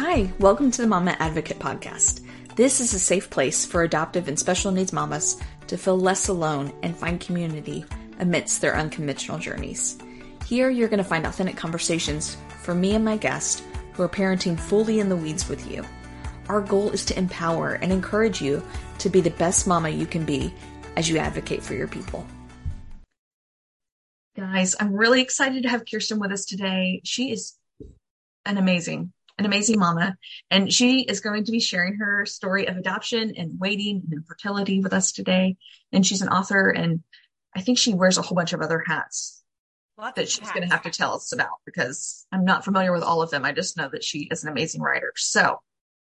Hi, 0.00 0.32
welcome 0.38 0.70
to 0.70 0.80
the 0.80 0.86
Mama 0.86 1.16
Advocate 1.18 1.58
Podcast. 1.58 2.24
This 2.54 2.78
is 2.78 2.94
a 2.94 3.00
safe 3.00 3.30
place 3.30 3.66
for 3.66 3.82
adoptive 3.82 4.28
and 4.28 4.38
special 4.38 4.70
needs 4.70 4.92
mamas 4.92 5.42
to 5.66 5.76
feel 5.76 5.98
less 5.98 6.28
alone 6.28 6.72
and 6.84 6.96
find 6.96 7.18
community 7.18 7.84
amidst 8.20 8.60
their 8.60 8.76
unconventional 8.76 9.40
journeys. 9.40 9.98
Here, 10.46 10.70
you're 10.70 10.86
going 10.86 10.98
to 10.98 11.04
find 11.04 11.26
authentic 11.26 11.56
conversations 11.56 12.36
from 12.62 12.80
me 12.80 12.94
and 12.94 13.04
my 13.04 13.16
guest 13.16 13.64
who 13.94 14.04
are 14.04 14.08
parenting 14.08 14.56
fully 14.56 15.00
in 15.00 15.08
the 15.08 15.16
weeds 15.16 15.48
with 15.48 15.68
you. 15.68 15.84
Our 16.48 16.60
goal 16.60 16.90
is 16.90 17.04
to 17.06 17.18
empower 17.18 17.72
and 17.72 17.90
encourage 17.90 18.40
you 18.40 18.62
to 18.98 19.10
be 19.10 19.20
the 19.20 19.30
best 19.30 19.66
mama 19.66 19.88
you 19.88 20.06
can 20.06 20.24
be 20.24 20.54
as 20.94 21.08
you 21.08 21.18
advocate 21.18 21.60
for 21.60 21.74
your 21.74 21.88
people. 21.88 22.24
Guys, 24.36 24.76
I'm 24.78 24.92
really 24.92 25.22
excited 25.22 25.64
to 25.64 25.68
have 25.68 25.84
Kerstin 25.84 26.20
with 26.20 26.30
us 26.30 26.44
today. 26.44 27.00
She 27.02 27.32
is 27.32 27.56
an 28.46 28.58
amazing, 28.58 29.12
an 29.38 29.46
amazing 29.46 29.78
mama, 29.78 30.16
and 30.50 30.72
she 30.72 31.02
is 31.02 31.20
going 31.20 31.44
to 31.44 31.52
be 31.52 31.60
sharing 31.60 31.96
her 31.96 32.26
story 32.26 32.66
of 32.66 32.76
adoption 32.76 33.34
and 33.36 33.58
waiting 33.58 34.02
and 34.04 34.12
infertility 34.12 34.80
with 34.80 34.92
us 34.92 35.12
today. 35.12 35.56
And 35.92 36.06
she's 36.06 36.22
an 36.22 36.28
author, 36.28 36.70
and 36.70 37.02
I 37.54 37.60
think 37.60 37.78
she 37.78 37.94
wears 37.94 38.18
a 38.18 38.22
whole 38.22 38.36
bunch 38.36 38.52
of 38.52 38.60
other 38.60 38.82
hats 38.86 39.38
Lots 39.98 40.14
that 40.14 40.28
she's 40.28 40.50
going 40.52 40.66
to 40.66 40.72
have 40.72 40.82
to 40.82 40.90
tell 40.90 41.14
us 41.14 41.32
about 41.32 41.58
because 41.66 42.24
I'm 42.30 42.44
not 42.44 42.64
familiar 42.64 42.92
with 42.92 43.02
all 43.02 43.20
of 43.20 43.30
them. 43.30 43.44
I 43.44 43.50
just 43.50 43.76
know 43.76 43.88
that 43.88 44.04
she 44.04 44.28
is 44.30 44.44
an 44.44 44.50
amazing 44.50 44.80
writer. 44.80 45.12
So, 45.16 45.60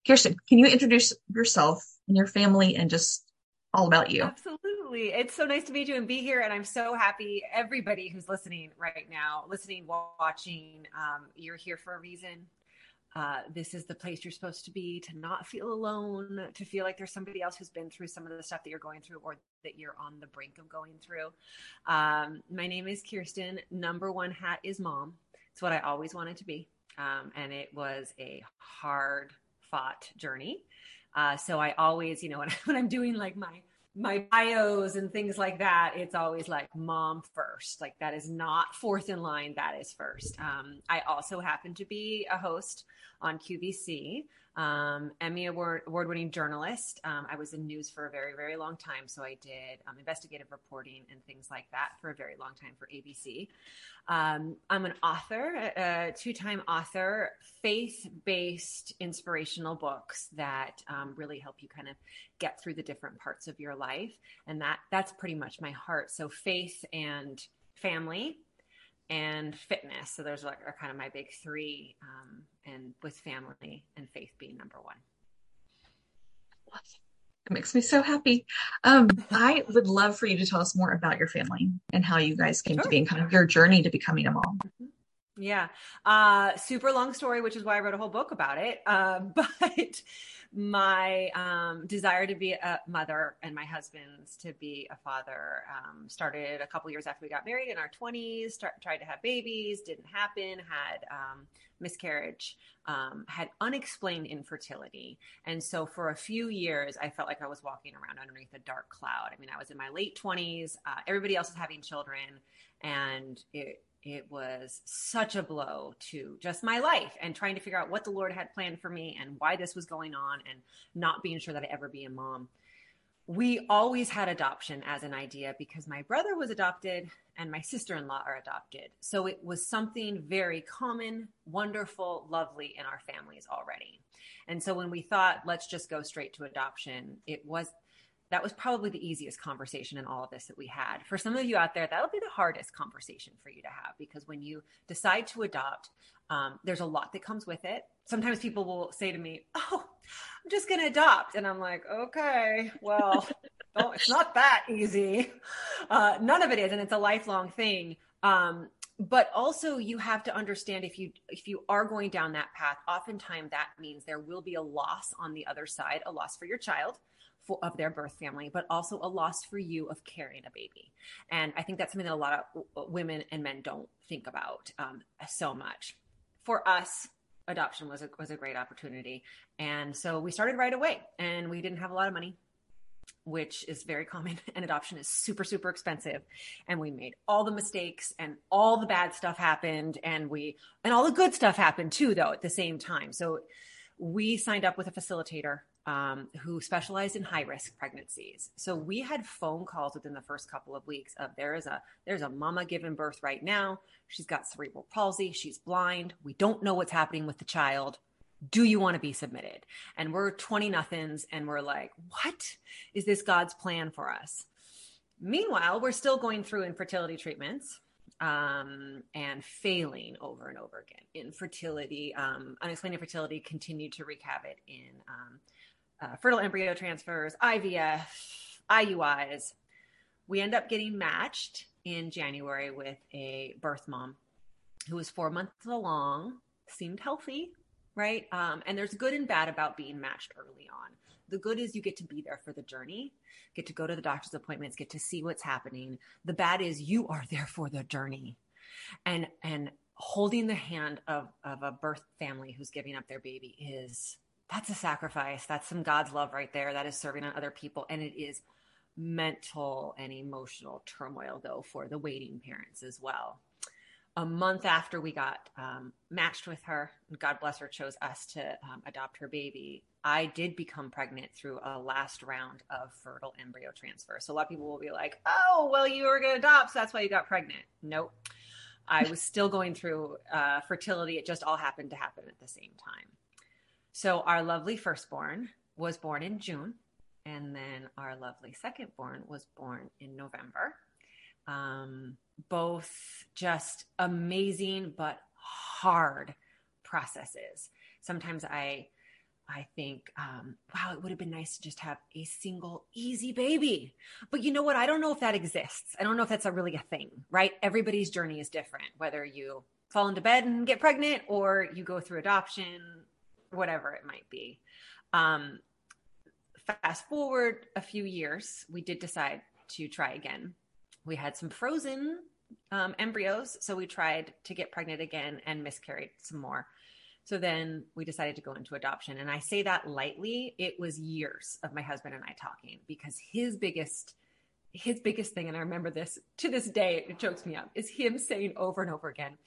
Kerstin, 0.08 0.36
can 0.50 0.58
you 0.58 0.66
introduce 0.66 1.14
yourself 1.32 1.84
and 2.08 2.18
your 2.18 2.26
family 2.26 2.76
and 2.76 2.90
just 2.90 3.24
all 3.72 3.86
about 3.86 4.10
you? 4.10 4.24
Absolutely. 4.24 5.14
It's 5.14 5.36
so 5.36 5.46
nice 5.46 5.66
to 5.66 5.72
meet 5.72 5.88
you 5.88 5.96
and 5.96 6.08
be 6.08 6.22
here. 6.22 6.40
And 6.40 6.52
I'm 6.52 6.66
so 6.66 6.96
happy 6.96 7.44
everybody 7.54 8.10
who's 8.10 8.28
listening 8.28 8.72
right 8.80 9.08
now, 9.12 9.46
listening, 9.48 9.86
watching, 9.88 10.88
um, 10.98 11.28
you're 11.36 11.56
here 11.56 11.78
for 11.78 11.94
a 11.94 12.00
reason. 12.00 12.48
Uh, 13.16 13.42
this 13.54 13.74
is 13.74 13.86
the 13.86 13.94
place 13.94 14.24
you're 14.24 14.32
supposed 14.32 14.66
to 14.66 14.72
be 14.72 15.00
to 15.00 15.18
not 15.18 15.46
feel 15.46 15.72
alone, 15.72 16.48
to 16.54 16.66
feel 16.66 16.84
like 16.84 16.98
there's 16.98 17.12
somebody 17.12 17.42
else 17.42 17.56
who's 17.56 17.70
been 17.70 17.90
through 17.90 18.08
some 18.08 18.26
of 18.26 18.36
the 18.36 18.42
stuff 18.42 18.64
that 18.64 18.70
you're 18.70 18.80
going 18.80 19.02
through 19.02 19.20
or 19.24 19.38
that 19.64 19.78
you're 19.78 19.96
on 20.00 20.20
the 20.20 20.28
brink 20.28 20.58
of 20.58 20.68
going 20.68 20.94
through. 21.06 21.28
Um, 21.88 22.42
my 22.50 22.66
name 22.66 22.88
is 22.88 23.04
Kerstin. 23.04 23.60
Number 23.70 24.12
one 24.12 24.32
hat 24.32 24.60
is 24.64 24.80
mom. 24.80 25.14
It's 25.52 25.62
what 25.62 25.72
I 25.72 25.80
always 25.80 26.16
wanted 26.16 26.38
to 26.38 26.44
be. 26.44 26.68
Um, 26.98 27.32
and 27.36 27.54
it 27.54 27.70
was 27.74 28.14
a 28.20 28.44
hard 28.58 29.32
fought 29.60 30.10
journey. 30.18 30.62
Uh, 31.16 31.38
so 31.38 31.60
I 31.60 31.74
always, 31.78 32.24
you 32.24 32.30
know, 32.30 32.40
when, 32.40 32.50
when 32.66 32.76
I'm 32.76 32.88
doing 32.88 33.14
like 33.14 33.36
my 33.36 33.62
my 33.96 34.26
bios 34.32 34.96
and 34.96 35.12
things 35.12 35.38
like 35.38 35.60
that, 35.60 35.94
it's 35.96 36.16
always 36.16 36.48
like 36.48 36.68
mom 36.76 37.22
first. 37.34 37.80
Like 37.80 37.94
that 38.00 38.14
is 38.14 38.30
not 38.30 38.74
fourth 38.76 39.10
in 39.10 39.22
line. 39.22 39.54
That 39.56 39.76
is 39.80 39.94
first. 39.94 40.40
Um, 40.40 40.80
I 40.90 41.02
also 41.02 41.40
happen 41.40 41.74
to 41.76 41.86
be 41.86 42.28
a 42.32 42.38
host 42.38 42.86
on 43.22 43.38
QVC 43.38 44.26
um, 44.56 45.12
Emmy 45.20 45.48
Award 45.48 45.82
award 45.88 46.08
winning 46.08 46.30
journalist. 46.30 47.00
Um, 47.04 47.26
I 47.32 47.36
was 47.36 47.54
in 47.54 47.66
news 47.66 47.90
for 47.90 48.06
a 48.06 48.12
very, 48.12 48.34
very 48.36 48.56
long 48.56 48.78
time. 48.78 49.08
So 49.08 49.24
I 49.24 49.38
did 49.42 49.80
um, 49.88 49.98
investigative 49.98 50.48
reporting 50.52 51.06
and 51.12 51.24
things 51.26 51.48
like 51.50 51.66
that 51.72 51.90
for 52.02 52.12
a 52.12 52.16
very 52.16 52.36
long 52.40 52.52
time 52.60 52.72
for 52.78 52.88
ABC. 52.94 53.48
Um, 54.08 54.58
I'm 54.70 54.86
an 54.86 54.94
author, 55.02 55.72
a, 55.78 56.14
two 56.16 56.34
time 56.34 56.62
author, 56.68 57.32
faith 57.62 58.08
based 58.26 58.94
inspirational 59.00 59.76
books 59.76 60.28
that 60.36 60.84
um, 60.88 61.14
really 61.16 61.40
help 61.40 61.56
you 61.60 61.70
kind 61.70 61.88
of 61.88 61.96
get 62.40 62.62
through 62.62 62.76
the 62.76 62.84
different 62.84 63.18
parts 63.18 63.48
of 63.48 63.60
your 63.60 63.76
life. 63.76 64.12
And 64.46 64.62
that 64.62 64.80
that's 64.92 65.14
pretty 65.14 65.36
much 65.36 65.62
my 65.62 65.72
heart. 65.72 66.12
So 66.12 66.30
faith 66.30 66.84
and 66.94 67.42
family 67.76 68.38
and 69.14 69.56
fitness. 69.56 70.12
So 70.16 70.24
those 70.24 70.44
are, 70.44 70.58
are 70.66 70.76
kind 70.80 70.92
of 70.92 70.98
my 70.98 71.10
big 71.10 71.28
three, 71.44 71.96
um, 72.02 72.44
and 72.66 72.94
with 73.04 73.16
family 73.18 73.86
and 73.96 74.10
faith 74.10 74.32
being 74.40 74.58
number 74.58 74.78
one. 74.82 74.96
It 77.46 77.54
makes 77.54 77.76
me 77.76 77.82
so 77.82 78.02
happy. 78.02 78.46
Um, 78.84 79.10
I 79.30 79.64
would 79.70 79.86
love 79.86 80.18
for 80.18 80.26
you 80.26 80.38
to 80.38 80.46
tell 80.46 80.62
us 80.62 80.76
more 80.76 80.92
about 80.92 81.20
your 81.20 81.28
family 81.28 81.70
and 81.92 82.04
how 82.04 82.18
you 82.18 82.36
guys 82.36 82.62
came 82.62 82.78
sure. 82.78 82.84
to 82.84 82.90
be 82.90 82.98
and 82.98 83.08
kind 83.08 83.22
of 83.22 83.32
your 83.32 83.46
journey 83.46 83.84
to 83.84 83.90
becoming 83.90 84.26
a 84.26 84.32
mom. 84.32 84.60
Mm-hmm. 84.66 84.86
Yeah. 85.38 85.70
Uh, 86.06 86.56
super 86.58 86.92
long 86.92 87.14
story, 87.14 87.42
which 87.42 87.56
is 87.56 87.64
why 87.64 87.78
I 87.78 87.80
wrote 87.80 87.96
a 87.96 87.98
whole 87.98 88.10
book 88.10 88.32
about 88.32 88.60
it. 88.60 88.82
Uh, 88.86 89.20
but 89.36 90.02
my 90.56 91.30
um, 91.30 91.88
desire 91.88 92.28
to 92.28 92.36
be 92.36 92.52
a 92.52 92.80
mother 92.88 93.36
and 93.42 93.56
my 93.56 93.66
husband's 93.66 94.38
to 94.38 94.54
be 94.60 94.88
a 94.92 94.96
father 94.96 95.64
um, 95.68 96.08
started 96.08 96.62
a 96.62 96.68
couple 96.68 96.92
years 96.92 97.08
after 97.08 97.26
we 97.26 97.30
got 97.30 97.44
married 97.44 97.70
in 97.70 97.78
our 97.78 97.90
20s 98.00 98.52
start, 98.52 98.74
tried 98.82 98.98
to 98.98 99.06
have 99.06 99.20
babies 99.24 99.82
didn't 99.82 100.06
happen 100.06 100.60
had 100.60 101.06
um, 101.10 101.48
miscarriage 101.80 102.56
um, 102.86 103.26
had 103.28 103.50
unexplained 103.62 104.28
infertility 104.28 105.18
and 105.48 105.64
so 105.64 105.88
for 105.88 106.10
a 106.10 106.16
few 106.16 106.50
years 106.50 106.98
i 107.02 107.10
felt 107.10 107.28
like 107.28 107.42
i 107.42 107.48
was 107.48 107.64
walking 107.64 107.94
around 107.96 108.20
underneath 108.20 108.54
a 108.54 108.60
dark 108.60 108.88
cloud 108.90 109.30
i 109.36 109.40
mean 109.40 109.50
i 109.54 109.58
was 109.58 109.72
in 109.72 109.78
my 109.78 109.90
late 109.90 110.20
20s 110.24 110.76
uh, 110.86 111.00
everybody 111.08 111.36
else 111.36 111.50
was 111.50 111.58
having 111.58 111.82
children 111.82 112.20
and 112.82 113.44
it 113.54 113.82
it 114.06 114.26
was 114.30 114.82
such 114.86 115.36
a 115.36 115.44
blow 115.44 115.94
to 116.12 116.38
just 116.40 116.64
my 116.64 116.80
life 116.80 117.14
and 117.22 117.36
trying 117.36 117.56
to 117.56 117.62
figure 117.62 117.80
out 117.80 117.90
what 117.90 118.04
the 118.04 118.12
Lord 118.12 118.32
had 118.32 118.54
planned 118.54 118.82
for 118.82 118.90
me 118.90 119.18
and 119.22 119.36
why 119.40 119.56
this 119.56 119.76
was 119.76 119.86
going 119.86 120.14
on 120.14 120.40
and 120.50 120.60
not 120.96 121.24
being 121.24 121.40
sure 121.40 121.54
that 121.54 121.64
I'd 121.64 121.70
ever 121.70 121.88
be 121.88 122.06
a 122.06 122.10
mom. 122.10 122.50
We 123.26 123.66
always 123.70 124.10
had 124.10 124.28
adoption 124.28 124.84
as 124.86 125.04
an 125.04 125.14
idea 125.14 125.56
because 125.58 125.88
my 125.88 126.02
brother 126.02 126.36
was 126.36 126.50
adopted 126.50 127.10
and 127.38 127.50
my 127.50 127.62
sister 127.62 127.96
in 127.96 128.08
law 128.08 128.22
are 128.26 128.36
adopted. 128.36 128.90
So 129.00 129.28
it 129.28 129.40
was 129.42 129.66
something 129.66 130.22
very 130.28 130.62
common, 130.62 131.30
wonderful, 131.50 132.28
lovely 132.30 132.76
in 132.78 132.86
our 132.86 133.00
families 133.00 133.48
already. 133.50 134.02
And 134.48 134.62
so 134.62 134.74
when 134.74 134.90
we 134.90 135.02
thought, 135.02 135.44
let's 135.46 135.68
just 135.68 135.90
go 135.90 136.02
straight 136.02 136.34
to 136.34 136.44
adoption, 136.44 137.18
it 137.26 137.46
was 137.46 137.72
that 138.34 138.42
was 138.42 138.52
probably 138.52 138.90
the 138.90 139.08
easiest 139.08 139.40
conversation 139.40 140.00
in 140.00 140.06
all 140.06 140.24
of 140.24 140.30
this 140.32 140.46
that 140.46 140.58
we 140.58 140.66
had. 140.66 141.06
For 141.06 141.20
some 141.20 141.36
of 141.36 141.46
you 141.46 141.56
out 141.56 141.76
there, 141.76 141.88
that'll 141.88 142.10
be 142.10 142.20
the 142.20 142.32
hardest 142.32 142.74
conversation 142.74 143.34
for 143.44 143.50
you 143.50 143.62
to 143.62 143.68
have 143.68 143.94
because 144.00 144.28
when 144.28 144.42
you 144.42 144.64
decide 144.88 145.28
to 145.28 145.44
adopt, 145.44 145.92
um, 146.32 146.60
there's 146.64 146.80
a 146.80 146.86
lot 146.86 147.14
that 147.14 147.24
comes 147.24 147.46
with 147.46 147.64
it. 147.64 147.84
Sometimes 148.06 148.40
people 148.40 148.66
will 148.66 148.92
say 148.92 149.12
to 149.12 149.18
me, 149.20 149.42
Oh, 149.54 149.84
I'm 149.84 150.50
just 150.50 150.68
going 150.68 150.82
to 150.82 150.88
adopt. 150.88 151.36
And 151.36 151.46
I'm 151.46 151.60
like, 151.60 151.84
Okay, 151.86 152.72
well, 152.82 153.28
oh, 153.76 153.92
it's 153.92 154.10
not 154.10 154.34
that 154.34 154.64
easy. 154.68 155.32
Uh, 155.88 156.18
none 156.20 156.42
of 156.42 156.52
it 156.52 156.58
is. 156.58 156.72
And 156.72 156.82
it's 156.82 156.92
a 156.92 156.98
lifelong 156.98 157.50
thing. 157.50 157.98
Um, 158.24 158.70
but 159.00 159.30
also 159.36 159.78
you 159.78 159.98
have 159.98 160.24
to 160.24 160.36
understand 160.36 160.86
if 160.86 160.98
you 160.98 161.12
if 161.30 161.48
you 161.48 161.64
are 161.68 161.86
going 161.86 162.10
down 162.10 162.34
that 162.34 162.54
path 162.56 162.78
oftentimes 162.88 163.50
that 163.50 163.68
means 163.80 164.06
there 164.06 164.20
will 164.20 164.42
be 164.42 164.54
a 164.54 164.62
loss 164.62 165.14
on 165.20 165.34
the 165.34 165.48
other 165.48 165.66
side 165.66 166.02
a 166.06 166.12
loss 166.12 166.38
for 166.38 166.46
your 166.46 166.60
child 166.60 167.00
for, 167.46 167.60
of 167.62 167.78
their 167.78 167.90
birth 167.90 168.14
family, 168.20 168.50
but 168.54 168.66
also 168.70 169.00
a 169.02 169.08
loss 169.08 169.44
for 169.44 169.58
you 169.58 169.88
of 169.88 170.04
carrying 170.06 170.44
a 170.46 170.52
baby. 170.54 170.92
And 171.32 171.54
I 171.58 171.64
think 171.64 171.78
that's 171.78 171.94
something 171.94 172.08
that 172.08 172.14
a 172.14 172.16
lot 172.16 172.46
of 172.56 172.92
women 172.92 173.24
and 173.32 173.44
men 173.44 173.62
don't 173.62 173.88
think 174.08 174.28
about 174.28 174.72
um, 174.80 175.02
so 175.28 175.54
much. 175.54 175.98
For 176.44 176.68
us, 176.68 177.08
adoption 177.48 177.90
was 177.90 178.02
a, 178.02 178.10
was 178.18 178.32
a 178.32 178.36
great 178.36 178.56
opportunity. 178.56 179.24
And 179.60 179.96
so 179.96 180.20
we 180.20 180.32
started 180.32 180.58
right 180.58 180.74
away 180.74 181.02
and 181.20 181.50
we 181.50 181.62
didn't 181.62 181.80
have 181.80 181.92
a 181.92 181.94
lot 181.94 182.08
of 182.08 182.14
money 182.14 182.38
which 183.26 183.64
is 183.70 183.84
very 183.84 184.06
common 184.06 184.38
and 184.56 184.66
adoption 184.66 184.98
is 184.98 185.08
super 185.08 185.44
super 185.44 185.70
expensive 185.70 186.22
and 186.68 186.80
we 186.80 186.92
made 186.92 187.14
all 187.28 187.44
the 187.44 187.52
mistakes 187.52 188.14
and 188.20 188.36
all 188.50 188.78
the 188.78 188.86
bad 188.86 189.14
stuff 189.14 189.38
happened 189.38 189.98
and 190.04 190.30
we 190.30 190.58
and 190.84 190.94
all 190.94 191.06
the 191.06 191.12
good 191.12 191.34
stuff 191.34 191.56
happened 191.56 191.92
too 191.92 192.14
though 192.14 192.32
at 192.32 192.42
the 192.42 192.50
same 192.50 192.78
time 192.78 193.14
so 193.14 193.40
we 193.98 194.38
signed 194.38 194.66
up 194.66 194.78
with 194.78 194.88
a 194.88 194.92
facilitator 194.92 195.60
um, 195.86 196.30
who 196.42 196.62
specialized 196.62 197.16
in 197.16 197.24
high 197.24 197.42
risk 197.42 197.78
pregnancies. 197.78 198.52
So 198.56 198.76
we 198.76 199.02
had 199.02 199.26
phone 199.26 199.66
calls 199.66 199.94
within 199.94 200.14
the 200.14 200.22
first 200.22 200.50
couple 200.50 200.76
of 200.76 200.86
weeks 200.88 201.14
of 201.20 201.32
there 201.36 201.56
is 201.56 201.66
a 201.66 201.82
there's 202.06 202.22
a 202.22 202.30
mama 202.30 202.66
giving 202.66 202.96
birth 202.96 203.20
right 203.22 203.44
now. 203.44 203.80
She's 204.08 204.26
got 204.26 204.48
cerebral 204.48 204.88
palsy. 204.94 205.32
She's 205.32 205.58
blind. 205.58 206.14
We 206.24 206.34
don't 206.34 206.64
know 206.64 206.74
what's 206.74 206.92
happening 206.92 207.26
with 207.26 207.38
the 207.38 207.46
child. 207.46 207.98
Do 208.52 208.64
you 208.64 208.80
want 208.80 208.96
to 208.96 209.00
be 209.00 209.14
submitted? 209.14 209.66
And 209.98 210.14
we're 210.14 210.32
20 210.32 210.70
nothings 210.70 211.26
and 211.32 211.48
we're 211.48 211.62
like, 211.62 211.92
what 212.10 212.56
is 212.94 213.06
this 213.06 213.22
God's 213.22 213.54
plan 213.54 213.92
for 213.92 214.12
us? 214.12 214.46
Meanwhile, 215.20 215.80
we're 215.80 215.94
still 215.94 216.18
going 216.18 216.44
through 216.44 216.64
infertility 216.64 217.16
treatments 217.16 217.80
um, 218.20 219.04
and 219.16 219.44
failing 219.44 220.16
over 220.22 220.50
and 220.50 220.58
over 220.58 220.86
again. 220.86 221.06
Infertility, 221.14 222.14
um, 222.16 222.56
unexplained 222.62 222.96
infertility 222.96 223.40
continued 223.40 223.94
to 223.94 224.06
wreak 224.06 224.22
havoc 224.22 224.58
in 224.68 224.92
um, 225.08 225.40
uh, 226.02 226.16
fertile 226.22 226.40
embryo 226.40 226.74
transfers, 226.74 227.36
IVF, 227.42 228.02
IUIs. 228.70 229.54
We 230.28 230.42
end 230.42 230.56
up 230.56 230.70
getting 230.70 230.98
matched 230.98 231.66
in 231.86 232.12
January 232.12 232.72
with 232.72 232.98
a 233.14 233.56
birth 233.62 233.88
mom 233.88 234.16
who 234.90 234.96
was 234.96 235.10
four 235.10 235.30
months 235.30 235.66
along, 235.66 236.34
seemed 236.70 237.00
healthy, 237.00 237.52
right? 237.96 238.26
Um, 238.32 238.64
and 238.66 238.78
there's 238.78 238.94
good 238.94 239.14
and 239.14 239.28
bad 239.28 239.50
about 239.50 239.78
being 239.78 240.00
matched 240.00 240.34
early 240.38 240.68
on. 240.72 240.92
The 241.30 241.38
good 241.38 241.60
is 241.60 241.76
you 241.76 241.82
get 241.82 241.98
to 241.98 242.04
be 242.04 242.22
there 242.22 242.40
for 242.44 242.54
the 242.54 242.62
journey, 242.62 243.14
get 243.56 243.66
to 243.68 243.74
go 243.74 243.88
to 243.88 243.96
the 243.96 244.02
doctor's 244.02 244.34
appointments, 244.34 244.76
get 244.76 244.90
to 244.92 245.00
see 245.00 245.24
what's 245.24 245.44
happening. 245.44 245.98
The 246.26 246.34
bad 246.34 246.62
is 246.62 246.82
you 246.82 247.08
are 247.08 247.24
there 247.32 247.48
for 247.48 247.70
the 247.70 247.84
journey. 247.84 248.38
And 249.06 249.28
and 249.44 249.72
holding 249.96 250.48
the 250.48 250.56
hand 250.56 251.00
of, 251.08 251.28
of 251.44 251.62
a 251.62 251.72
birth 251.72 252.02
family 252.20 252.52
who's 252.52 252.72
giving 252.72 252.96
up 252.96 253.08
their 253.08 253.20
baby 253.20 253.56
is 253.60 254.18
that's 254.54 254.70
a 254.70 254.76
sacrifice. 254.76 255.46
That's 255.48 255.68
some 255.68 255.82
God's 255.82 256.14
love 256.14 256.32
right 256.32 256.52
there. 256.54 256.74
That 256.74 256.86
is 256.86 256.96
serving 256.96 257.24
on 257.24 257.34
other 257.36 257.50
people. 257.50 257.88
And 257.90 258.02
it 258.04 258.22
is 258.22 258.42
mental 258.96 259.96
and 259.98 260.14
emotional 260.14 260.84
turmoil, 260.86 261.42
though, 261.44 261.64
for 261.72 261.88
the 261.88 261.98
waiting 261.98 262.40
parents 262.46 262.84
as 262.84 263.00
well. 263.02 263.40
A 264.16 264.24
month 264.24 264.64
after 264.64 265.02
we 265.02 265.12
got 265.12 265.50
um, 265.58 265.92
matched 266.12 266.46
with 266.46 266.62
her, 266.66 266.92
God 267.18 267.40
bless 267.42 267.58
her, 267.58 267.68
chose 267.68 267.98
us 268.00 268.28
to 268.34 268.42
um, 268.42 268.84
adopt 268.86 269.18
her 269.18 269.28
baby. 269.28 269.84
I 270.04 270.28
did 270.28 270.56
become 270.56 270.92
pregnant 270.92 271.32
through 271.34 271.60
a 271.66 271.80
last 271.80 272.22
round 272.22 272.62
of 272.70 272.94
fertile 273.04 273.34
embryo 273.42 273.72
transfer. 273.76 274.18
So 274.20 274.34
a 274.34 274.36
lot 274.36 274.44
of 274.44 274.50
people 274.50 274.70
will 274.70 274.78
be 274.78 274.92
like, 274.92 275.20
oh, 275.26 275.68
well, 275.72 275.88
you 275.88 276.04
were 276.04 276.20
going 276.20 276.34
to 276.34 276.38
adopt, 276.38 276.74
so 276.74 276.80
that's 276.80 276.94
why 276.94 277.02
you 277.02 277.10
got 277.10 277.26
pregnant. 277.26 277.64
Nope. 277.82 278.12
I 278.88 279.10
was 279.10 279.20
still 279.20 279.50
going 279.50 279.74
through 279.74 280.18
uh, 280.32 280.60
fertility. 280.62 281.18
It 281.18 281.26
just 281.26 281.42
all 281.42 281.58
happened 281.58 281.90
to 281.90 281.96
happen 281.96 282.26
at 282.28 282.40
the 282.40 282.48
same 282.48 282.72
time. 282.78 283.08
So 283.94 284.22
our 284.22 284.42
lovely 284.42 284.76
firstborn 284.76 285.50
was 285.78 285.98
born 285.98 286.24
in 286.24 286.40
June 286.40 286.74
and 287.26 287.56
then 287.56 287.90
our 287.98 288.16
lovely 288.16 288.54
secondborn 288.54 289.28
was 289.28 289.46
born 289.56 289.90
in 290.00 290.16
November. 290.16 290.76
Um, 291.48 292.18
both 292.50 292.92
just 293.36 293.86
amazing 294.00 294.94
but 294.98 295.20
hard 295.36 296.34
processes. 296.84 297.70
Sometimes 298.02 298.44
I 298.44 298.88
I 299.50 299.68
think, 299.76 300.10
um, 300.18 300.56
wow, 300.74 300.94
it 300.94 301.04
would 301.04 301.10
have 301.10 301.20
been 301.20 301.30
nice 301.30 301.58
to 301.58 301.62
just 301.62 301.82
have 301.82 301.98
a 302.16 302.24
single 302.24 302.86
easy 302.96 303.34
baby. 303.34 303.94
But 304.32 304.42
you 304.42 304.54
know 304.54 304.64
what? 304.64 304.78
I 304.78 304.86
don't 304.86 305.02
know 305.02 305.12
if 305.12 305.20
that 305.20 305.36
exists. 305.36 305.98
I 306.00 306.04
don't 306.04 306.16
know 306.16 306.24
if 306.24 306.30
that's 306.30 306.46
a 306.46 306.52
really 306.52 306.76
a 306.76 306.84
thing, 306.90 307.12
right? 307.30 307.52
Everybody's 307.62 308.10
journey 308.10 308.40
is 308.40 308.50
different, 308.50 308.86
whether 308.98 309.24
you 309.26 309.66
fall 309.90 310.08
into 310.08 310.22
bed 310.22 310.46
and 310.46 310.66
get 310.66 310.80
pregnant 310.80 311.24
or 311.28 311.68
you 311.76 311.84
go 311.84 312.00
through 312.00 312.20
adoption, 312.20 313.04
whatever 313.54 313.92
it 313.94 314.06
might 314.06 314.30
be. 314.30 314.60
Um, 315.14 315.60
fast 316.82 317.08
forward 317.08 317.68
a 317.76 317.82
few 317.82 318.04
years, 318.04 318.66
we 318.72 318.82
did 318.82 319.00
decide 319.00 319.42
to 319.70 319.88
try 319.88 320.14
again. 320.14 320.54
We 321.06 321.16
had 321.16 321.36
some 321.36 321.50
frozen 321.50 322.20
um, 322.72 322.96
embryos, 323.00 323.58
so 323.62 323.76
we 323.76 323.88
tried 323.88 324.34
to 324.46 324.54
get 324.54 324.72
pregnant 324.72 325.02
again 325.02 325.42
and 325.46 325.64
miscarried 325.64 326.12
some 326.22 326.40
more. 326.40 326.68
So 327.26 327.38
then 327.38 327.86
we 327.96 328.04
decided 328.04 328.36
to 328.36 328.42
go 328.42 328.54
into 328.54 328.76
adoption. 328.76 329.18
And 329.18 329.32
I 329.32 329.40
say 329.40 329.64
that 329.64 329.88
lightly. 329.88 330.56
It 330.58 330.76
was 330.78 331.00
years 331.00 331.58
of 331.64 331.74
my 331.74 331.82
husband 331.82 332.16
and 332.16 332.24
I 332.24 332.36
talking 332.40 332.80
because 332.88 333.18
his 333.32 333.56
biggest 333.58 334.16
his 334.74 335.00
biggest 335.00 335.34
thing, 335.34 335.48
and 335.48 335.56
I 335.56 335.60
remember 335.60 335.92
this 335.92 336.18
to 336.38 336.50
this 336.50 336.68
day, 336.68 337.06
it 337.08 337.20
chokes 337.20 337.46
me 337.46 337.56
up, 337.56 337.70
is 337.76 337.90
him 337.90 338.18
saying 338.18 338.54
over 338.58 338.82
and 338.82 338.92
over 338.92 339.08
again, 339.08 339.38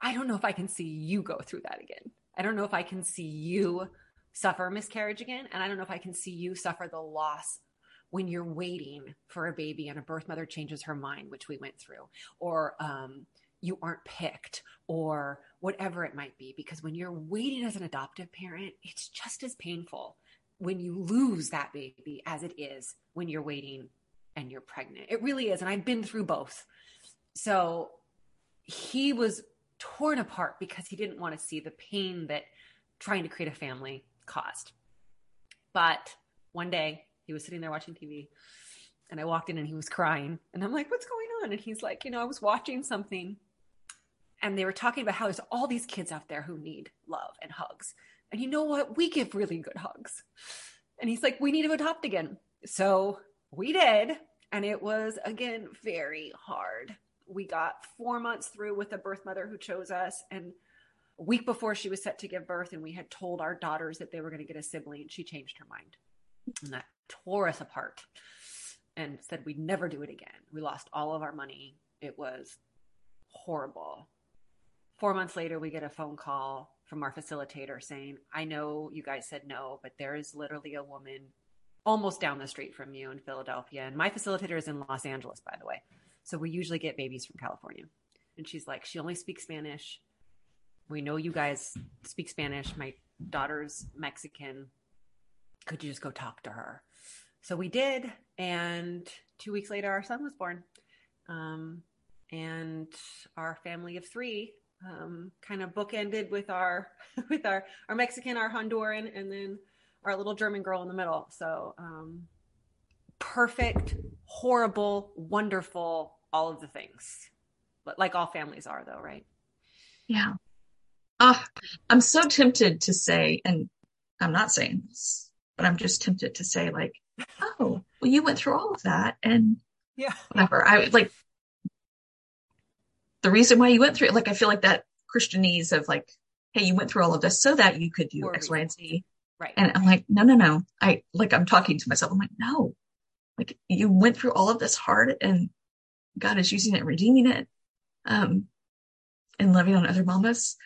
I 0.00 0.14
don't 0.14 0.26
know 0.26 0.36
if 0.36 0.44
I 0.44 0.52
can 0.52 0.68
see 0.68 0.84
you 0.84 1.22
go 1.22 1.38
through 1.44 1.60
that 1.64 1.82
again. 1.82 2.10
I 2.40 2.42
don't 2.42 2.56
know 2.56 2.64
if 2.64 2.72
I 2.72 2.82
can 2.82 3.04
see 3.04 3.26
you 3.26 3.86
suffer 4.32 4.70
miscarriage 4.70 5.20
again. 5.20 5.46
And 5.52 5.62
I 5.62 5.68
don't 5.68 5.76
know 5.76 5.82
if 5.82 5.90
I 5.90 5.98
can 5.98 6.14
see 6.14 6.30
you 6.30 6.54
suffer 6.54 6.88
the 6.90 6.98
loss 6.98 7.60
when 8.08 8.28
you're 8.28 8.42
waiting 8.42 9.14
for 9.28 9.48
a 9.48 9.52
baby 9.52 9.88
and 9.88 9.98
a 9.98 10.02
birth 10.02 10.26
mother 10.26 10.46
changes 10.46 10.84
her 10.84 10.94
mind, 10.94 11.30
which 11.30 11.48
we 11.48 11.58
went 11.58 11.78
through, 11.78 12.08
or 12.38 12.76
um, 12.80 13.26
you 13.60 13.78
aren't 13.82 14.02
picked, 14.06 14.62
or 14.86 15.40
whatever 15.60 16.02
it 16.02 16.14
might 16.14 16.38
be. 16.38 16.54
Because 16.56 16.82
when 16.82 16.94
you're 16.94 17.12
waiting 17.12 17.62
as 17.62 17.76
an 17.76 17.82
adoptive 17.82 18.32
parent, 18.32 18.72
it's 18.82 19.08
just 19.08 19.42
as 19.42 19.54
painful 19.56 20.16
when 20.56 20.80
you 20.80 20.98
lose 20.98 21.50
that 21.50 21.74
baby 21.74 22.22
as 22.24 22.42
it 22.42 22.54
is 22.56 22.94
when 23.12 23.28
you're 23.28 23.42
waiting 23.42 23.90
and 24.34 24.50
you're 24.50 24.62
pregnant. 24.62 25.08
It 25.10 25.22
really 25.22 25.50
is. 25.50 25.60
And 25.60 25.68
I've 25.68 25.84
been 25.84 26.02
through 26.02 26.24
both. 26.24 26.64
So 27.34 27.90
he 28.62 29.12
was 29.12 29.42
torn 29.80 30.18
apart 30.18 30.60
because 30.60 30.86
he 30.86 30.94
didn't 30.94 31.18
want 31.18 31.36
to 31.36 31.44
see 31.44 31.58
the 31.58 31.72
pain 31.72 32.28
that 32.28 32.44
trying 33.00 33.24
to 33.24 33.28
create 33.28 33.50
a 33.50 33.54
family 33.54 34.04
caused. 34.26 34.72
But 35.72 36.14
one 36.52 36.70
day 36.70 37.06
he 37.24 37.32
was 37.32 37.44
sitting 37.44 37.60
there 37.60 37.70
watching 37.70 37.94
TV 37.94 38.28
and 39.10 39.18
I 39.18 39.24
walked 39.24 39.50
in 39.50 39.58
and 39.58 39.66
he 39.66 39.74
was 39.74 39.88
crying. 39.88 40.38
And 40.54 40.62
I'm 40.62 40.72
like, 40.72 40.90
what's 40.90 41.06
going 41.06 41.28
on? 41.42 41.52
And 41.52 41.60
he's 41.60 41.82
like, 41.82 42.04
you 42.04 42.10
know, 42.10 42.20
I 42.20 42.24
was 42.24 42.40
watching 42.40 42.84
something 42.84 43.36
and 44.42 44.56
they 44.56 44.64
were 44.64 44.72
talking 44.72 45.02
about 45.02 45.14
how 45.16 45.26
there's 45.26 45.40
all 45.50 45.66
these 45.66 45.86
kids 45.86 46.12
out 46.12 46.28
there 46.28 46.42
who 46.42 46.58
need 46.58 46.90
love 47.08 47.32
and 47.42 47.50
hugs. 47.50 47.94
And 48.32 48.40
you 48.40 48.48
know 48.48 48.64
what? 48.64 48.96
We 48.96 49.10
give 49.10 49.34
really 49.34 49.58
good 49.58 49.76
hugs. 49.76 50.22
And 51.00 51.10
he's 51.10 51.22
like, 51.22 51.40
we 51.40 51.52
need 51.52 51.62
to 51.62 51.72
adopt 51.72 52.04
again. 52.04 52.36
So 52.64 53.20
we 53.50 53.72
did. 53.72 54.16
And 54.52 54.64
it 54.64 54.82
was, 54.82 55.18
again, 55.24 55.68
very 55.84 56.32
hard. 56.36 56.96
We 57.30 57.46
got 57.46 57.74
four 57.96 58.18
months 58.20 58.48
through 58.48 58.76
with 58.76 58.92
a 58.92 58.98
birth 58.98 59.24
mother 59.24 59.46
who 59.48 59.56
chose 59.56 59.90
us. 59.90 60.22
And 60.30 60.52
a 61.18 61.22
week 61.22 61.46
before 61.46 61.74
she 61.74 61.88
was 61.88 62.02
set 62.02 62.18
to 62.20 62.28
give 62.28 62.46
birth 62.46 62.72
and 62.72 62.82
we 62.82 62.92
had 62.92 63.10
told 63.10 63.40
our 63.40 63.54
daughters 63.54 63.98
that 63.98 64.10
they 64.10 64.20
were 64.20 64.30
going 64.30 64.40
to 64.40 64.46
get 64.46 64.56
a 64.56 64.62
sibling 64.62 65.06
she 65.08 65.24
changed 65.24 65.58
her 65.58 65.66
mind. 65.68 65.96
And 66.62 66.72
that 66.72 66.86
tore 67.08 67.48
us 67.48 67.60
apart 67.60 68.02
and 68.96 69.18
said 69.20 69.44
we'd 69.44 69.58
never 69.58 69.88
do 69.88 70.02
it 70.02 70.10
again. 70.10 70.28
We 70.52 70.60
lost 70.60 70.88
all 70.92 71.14
of 71.14 71.22
our 71.22 71.32
money. 71.32 71.76
It 72.00 72.18
was 72.18 72.56
horrible. 73.28 74.08
Four 74.98 75.14
months 75.14 75.36
later 75.36 75.58
we 75.58 75.70
get 75.70 75.82
a 75.82 75.88
phone 75.88 76.16
call 76.16 76.74
from 76.90 77.04
our 77.04 77.12
facilitator 77.12 77.80
saying 77.80 78.18
i 78.34 78.42
know 78.42 78.90
you 78.92 79.00
guys 79.00 79.28
said 79.28 79.42
no 79.46 79.78
but 79.80 79.92
there 79.96 80.16
is 80.16 80.34
literally 80.34 80.74
a 80.74 80.82
woman 80.82 81.20
almost 81.86 82.20
down 82.20 82.36
the 82.36 82.48
street 82.48 82.74
from 82.74 82.92
you 82.92 83.12
in 83.12 83.20
philadelphia. 83.20 83.82
And 83.86 83.96
my 83.96 84.10
facilitator 84.10 84.58
is 84.58 84.66
in 84.66 84.80
los 84.80 85.06
angeles 85.06 85.40
by 85.40 85.56
the 85.58 85.66
way 85.66 85.80
so 86.24 86.38
we 86.38 86.50
usually 86.50 86.78
get 86.78 86.96
babies 86.96 87.26
from 87.26 87.36
california 87.38 87.84
and 88.36 88.48
she's 88.48 88.66
like 88.66 88.84
she 88.84 88.98
only 88.98 89.14
speaks 89.14 89.42
spanish 89.42 90.00
we 90.90 91.00
know 91.00 91.16
you 91.16 91.30
guys 91.30 91.78
speak 92.04 92.28
Spanish. 92.28 92.76
My 92.76 92.92
daughter's 93.30 93.86
Mexican. 93.96 94.66
Could 95.66 95.84
you 95.84 95.90
just 95.90 96.02
go 96.02 96.10
talk 96.10 96.42
to 96.42 96.50
her? 96.50 96.82
So 97.42 97.54
we 97.54 97.68
did. 97.68 98.12
And 98.38 99.08
two 99.38 99.52
weeks 99.52 99.70
later, 99.70 99.88
our 99.90 100.02
son 100.02 100.22
was 100.22 100.34
born. 100.34 100.64
Um, 101.28 101.82
and 102.32 102.88
our 103.36 103.56
family 103.62 103.96
of 103.96 104.06
three 104.06 104.52
um, 104.88 105.30
kind 105.42 105.62
of 105.62 105.74
bookended 105.74 106.30
with 106.30 106.50
our 106.50 106.88
with 107.30 107.46
our 107.46 107.64
our 107.88 107.94
Mexican, 107.94 108.36
our 108.36 108.50
Honduran, 108.50 109.16
and 109.16 109.30
then 109.30 109.58
our 110.04 110.16
little 110.16 110.34
German 110.34 110.62
girl 110.62 110.82
in 110.82 110.88
the 110.88 110.94
middle. 110.94 111.28
So 111.30 111.74
um, 111.78 112.22
perfect, 113.20 113.94
horrible, 114.30 115.10
wonderful, 115.16 116.14
all 116.32 116.50
of 116.50 116.60
the 116.60 116.68
things, 116.68 117.28
but 117.84 117.98
like 117.98 118.14
all 118.14 118.28
families 118.28 118.68
are, 118.68 118.84
though, 118.86 119.00
right? 119.02 119.26
Yeah. 120.06 120.34
Uh, 121.18 121.34
I'm 121.90 122.00
so 122.00 122.22
tempted 122.22 122.82
to 122.82 122.94
say, 122.94 123.42
and 123.44 123.68
I'm 124.20 124.30
not 124.30 124.52
saying 124.52 124.84
this, 124.88 125.28
but 125.56 125.66
I'm 125.66 125.76
just 125.76 126.02
tempted 126.02 126.36
to 126.36 126.44
say, 126.44 126.70
like, 126.70 126.92
oh, 127.42 127.82
well, 128.00 128.10
you 128.10 128.22
went 128.22 128.38
through 128.38 128.56
all 128.56 128.72
of 128.72 128.82
that, 128.84 129.16
and 129.20 129.56
yeah, 129.96 130.14
whatever. 130.30 130.66
I 130.66 130.84
like 130.86 131.10
the 133.22 133.32
reason 133.32 133.58
why 133.58 133.68
you 133.68 133.80
went 133.80 133.96
through 133.96 134.08
it. 134.08 134.14
Like, 134.14 134.28
I 134.28 134.34
feel 134.34 134.48
like 134.48 134.62
that 134.62 134.84
Christianese 135.12 135.76
of 135.76 135.88
like, 135.88 136.08
hey, 136.52 136.64
you 136.64 136.76
went 136.76 136.88
through 136.88 137.02
all 137.02 137.14
of 137.14 137.20
this 137.20 137.42
so 137.42 137.56
that 137.56 137.80
you 137.80 137.90
could 137.90 138.10
do 138.10 138.32
X, 138.32 138.48
Y, 138.48 138.58
and 138.58 138.70
Z. 138.70 139.04
Right. 139.40 139.54
And 139.56 139.72
I'm 139.74 139.84
like, 139.84 140.04
no, 140.08 140.22
no, 140.22 140.36
no. 140.36 140.62
I 140.80 141.02
like, 141.12 141.34
I'm 141.34 141.46
talking 141.46 141.78
to 141.78 141.88
myself. 141.88 142.12
I'm 142.12 142.18
like, 142.18 142.30
no, 142.38 142.74
like 143.40 143.58
you 143.68 143.90
went 143.90 144.16
through 144.16 144.32
all 144.32 144.50
of 144.50 144.58
this 144.58 144.76
hard, 144.76 145.16
and 145.20 145.50
God 146.18 146.38
is 146.38 146.52
using 146.52 146.76
it, 146.76 146.84
redeeming 146.84 147.30
it, 147.30 147.48
um, 148.04 148.46
and 149.38 149.52
loving 149.52 149.74
on 149.74 149.86
other 149.86 150.04
mamas 150.04 150.56